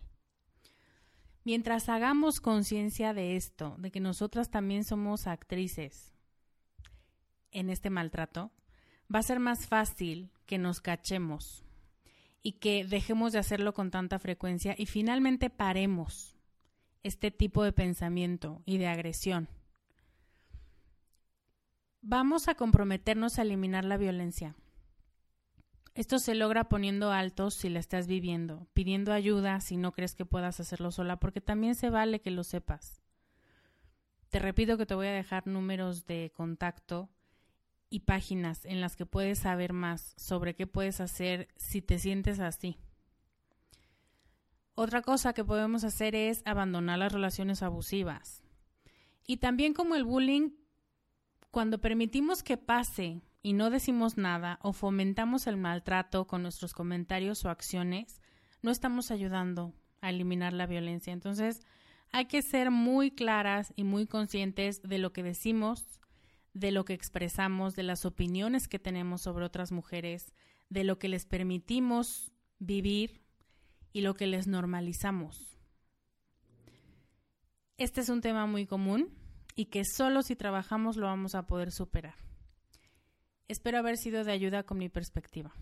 Mientras 1.44 1.90
hagamos 1.90 2.40
conciencia 2.40 3.14
de 3.14 3.36
esto, 3.36 3.76
de 3.78 3.92
que 3.92 4.00
nosotras 4.00 4.50
también 4.50 4.84
somos 4.86 5.28
actrices 5.28 6.14
en 7.52 7.70
este 7.70 7.90
maltrato, 7.90 8.52
va 9.14 9.20
a 9.20 9.24
ser 9.24 9.40
más 9.40 9.68
fácil 9.68 10.32
que 10.46 10.58
nos 10.58 10.80
cachemos 10.80 11.66
y 12.42 12.54
que 12.54 12.86
dejemos 12.86 13.34
de 13.34 13.40
hacerlo 13.40 13.74
con 13.74 13.92
tanta 13.92 14.20
frecuencia 14.20 14.76
y 14.78 14.86
finalmente 14.86 15.50
paremos 15.50 16.38
este 17.04 17.32
tipo 17.32 17.64
de 17.64 17.74
pensamiento 17.74 18.62
y 18.66 18.78
de 18.78 18.88
agresión. 18.88 19.50
Vamos 22.02 22.48
a 22.48 22.56
comprometernos 22.56 23.38
a 23.38 23.44
eliminar 23.44 23.86
la 23.86 23.98
violencia. 23.98 24.56
Esto 25.96 26.18
se 26.18 26.34
logra 26.34 26.70
poniendo 26.70 27.12
altos 27.12 27.54
si 27.54 27.70
la 27.70 27.80
estás 27.80 28.08
viviendo, 28.08 28.68
pidiendo 28.74 29.14
ayuda 29.14 29.60
si 29.60 29.78
no 29.78 29.92
crees 29.92 30.16
que 30.16 30.26
puedas 30.26 30.60
hacerlo 30.60 30.92
sola, 30.92 31.20
porque 31.20 31.40
también 31.40 31.76
se 31.76 31.92
vale 31.92 32.20
que 32.20 32.32
lo 32.32 32.44
sepas. 32.44 33.02
Te 34.30 34.40
repito 34.40 34.78
que 34.78 34.88
te 34.88 34.96
voy 34.96 35.06
a 35.06 35.12
dejar 35.12 35.46
números 35.46 36.08
de 36.08 36.32
contacto 36.36 37.10
y 37.92 38.00
páginas 38.00 38.66
en 38.66 38.82
las 38.82 38.96
que 38.96 39.06
puedes 39.06 39.38
saber 39.38 39.72
más 39.72 40.16
sobre 40.18 40.56
qué 40.56 40.66
puedes 40.66 41.00
hacer 41.00 41.50
si 41.58 41.84
te 41.84 42.00
sientes 42.00 42.40
así. 42.40 42.80
Otra 44.74 45.04
cosa 45.04 45.34
que 45.34 45.44
podemos 45.44 45.84
hacer 45.84 46.16
es 46.16 46.42
abandonar 46.46 46.98
las 46.98 47.14
relaciones 47.14 47.62
abusivas. 47.62 48.42
Y 49.28 49.38
también 49.38 49.76
como 49.76 49.94
el 49.94 50.04
bullying, 50.04 50.50
cuando 51.52 51.80
permitimos 51.80 52.42
que 52.42 52.58
pase 52.58 53.22
y 53.44 53.54
no 53.54 53.70
decimos 53.70 54.18
nada 54.18 54.58
o 54.62 54.72
fomentamos 54.72 55.46
el 55.48 55.58
maltrato 55.58 56.26
con 56.26 56.42
nuestros 56.42 56.74
comentarios 56.74 57.44
o 57.44 57.50
acciones, 57.50 58.22
no 58.62 58.72
estamos 58.72 59.12
ayudando 59.12 59.74
a 60.02 60.10
eliminar 60.10 60.54
la 60.54 60.66
violencia. 60.66 61.12
Entonces, 61.12 61.62
hay 62.12 62.26
que 62.26 62.42
ser 62.42 62.72
muy 62.72 63.12
claras 63.12 63.74
y 63.76 63.84
muy 63.84 64.08
conscientes 64.08 64.82
de 64.82 64.98
lo 64.98 65.12
que 65.12 65.24
decimos, 65.24 66.00
de 66.54 66.72
lo 66.72 66.86
que 66.86 66.94
expresamos, 66.94 67.76
de 67.76 67.84
las 67.84 68.06
opiniones 68.06 68.70
que 68.70 68.80
tenemos 68.80 69.22
sobre 69.22 69.46
otras 69.46 69.74
mujeres, 69.74 70.34
de 70.70 70.86
lo 70.86 70.98
que 70.98 71.10
les 71.10 71.26
permitimos 71.26 72.32
vivir 72.60 73.22
y 73.92 74.02
lo 74.02 74.14
que 74.14 74.28
les 74.28 74.48
normalizamos. 74.48 75.58
Este 77.78 78.00
es 78.00 78.08
un 78.08 78.22
tema 78.22 78.46
muy 78.46 78.66
común 78.66 79.10
y 79.56 79.66
que 79.66 79.84
solo 79.84 80.22
si 80.22 80.38
trabajamos 80.38 80.96
lo 80.96 81.08
vamos 81.08 81.36
a 81.36 81.46
poder 81.46 81.72
superar. 81.72 82.16
Espero 83.54 83.78
haber 83.78 83.98
sido 83.98 84.24
de 84.24 84.32
ayuda 84.32 84.64
con 84.64 84.80
mi 84.80 84.90
perspectiva. 84.90 85.54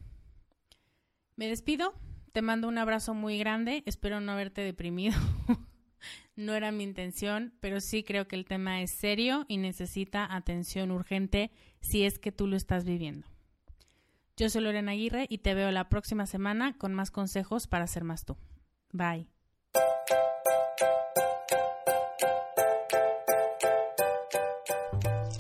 Me 1.35 1.47
despido, 1.47 1.93
te 2.31 2.41
mando 2.41 2.69
un 2.69 2.77
abrazo 2.77 3.13
muy 3.13 3.37
grande, 3.37 3.83
espero 3.85 4.21
no 4.21 4.31
haberte 4.31 4.61
deprimido. 4.61 5.19
no 6.37 6.53
era 6.53 6.71
mi 6.71 6.85
intención, 6.85 7.53
pero 7.59 7.81
sí 7.81 8.03
creo 8.03 8.29
que 8.29 8.37
el 8.37 8.45
tema 8.45 8.81
es 8.81 8.91
serio 8.91 9.43
y 9.49 9.57
necesita 9.57 10.33
atención 10.33 10.89
urgente 10.89 11.51
si 11.81 12.05
es 12.05 12.17
que 12.17 12.31
tú 12.31 12.47
lo 12.47 12.55
estás 12.55 12.85
viviendo. 12.85 13.27
Yo 14.37 14.49
soy 14.49 14.61
Lorena 14.61 14.93
Aguirre 14.93 15.25
y 15.27 15.39
te 15.39 15.53
veo 15.53 15.69
la 15.71 15.89
próxima 15.89 16.25
semana 16.27 16.77
con 16.77 16.93
más 16.93 17.11
consejos 17.11 17.67
para 17.67 17.87
ser 17.87 18.05
más 18.05 18.23
tú. 18.23 18.37
Bye. 18.93 19.27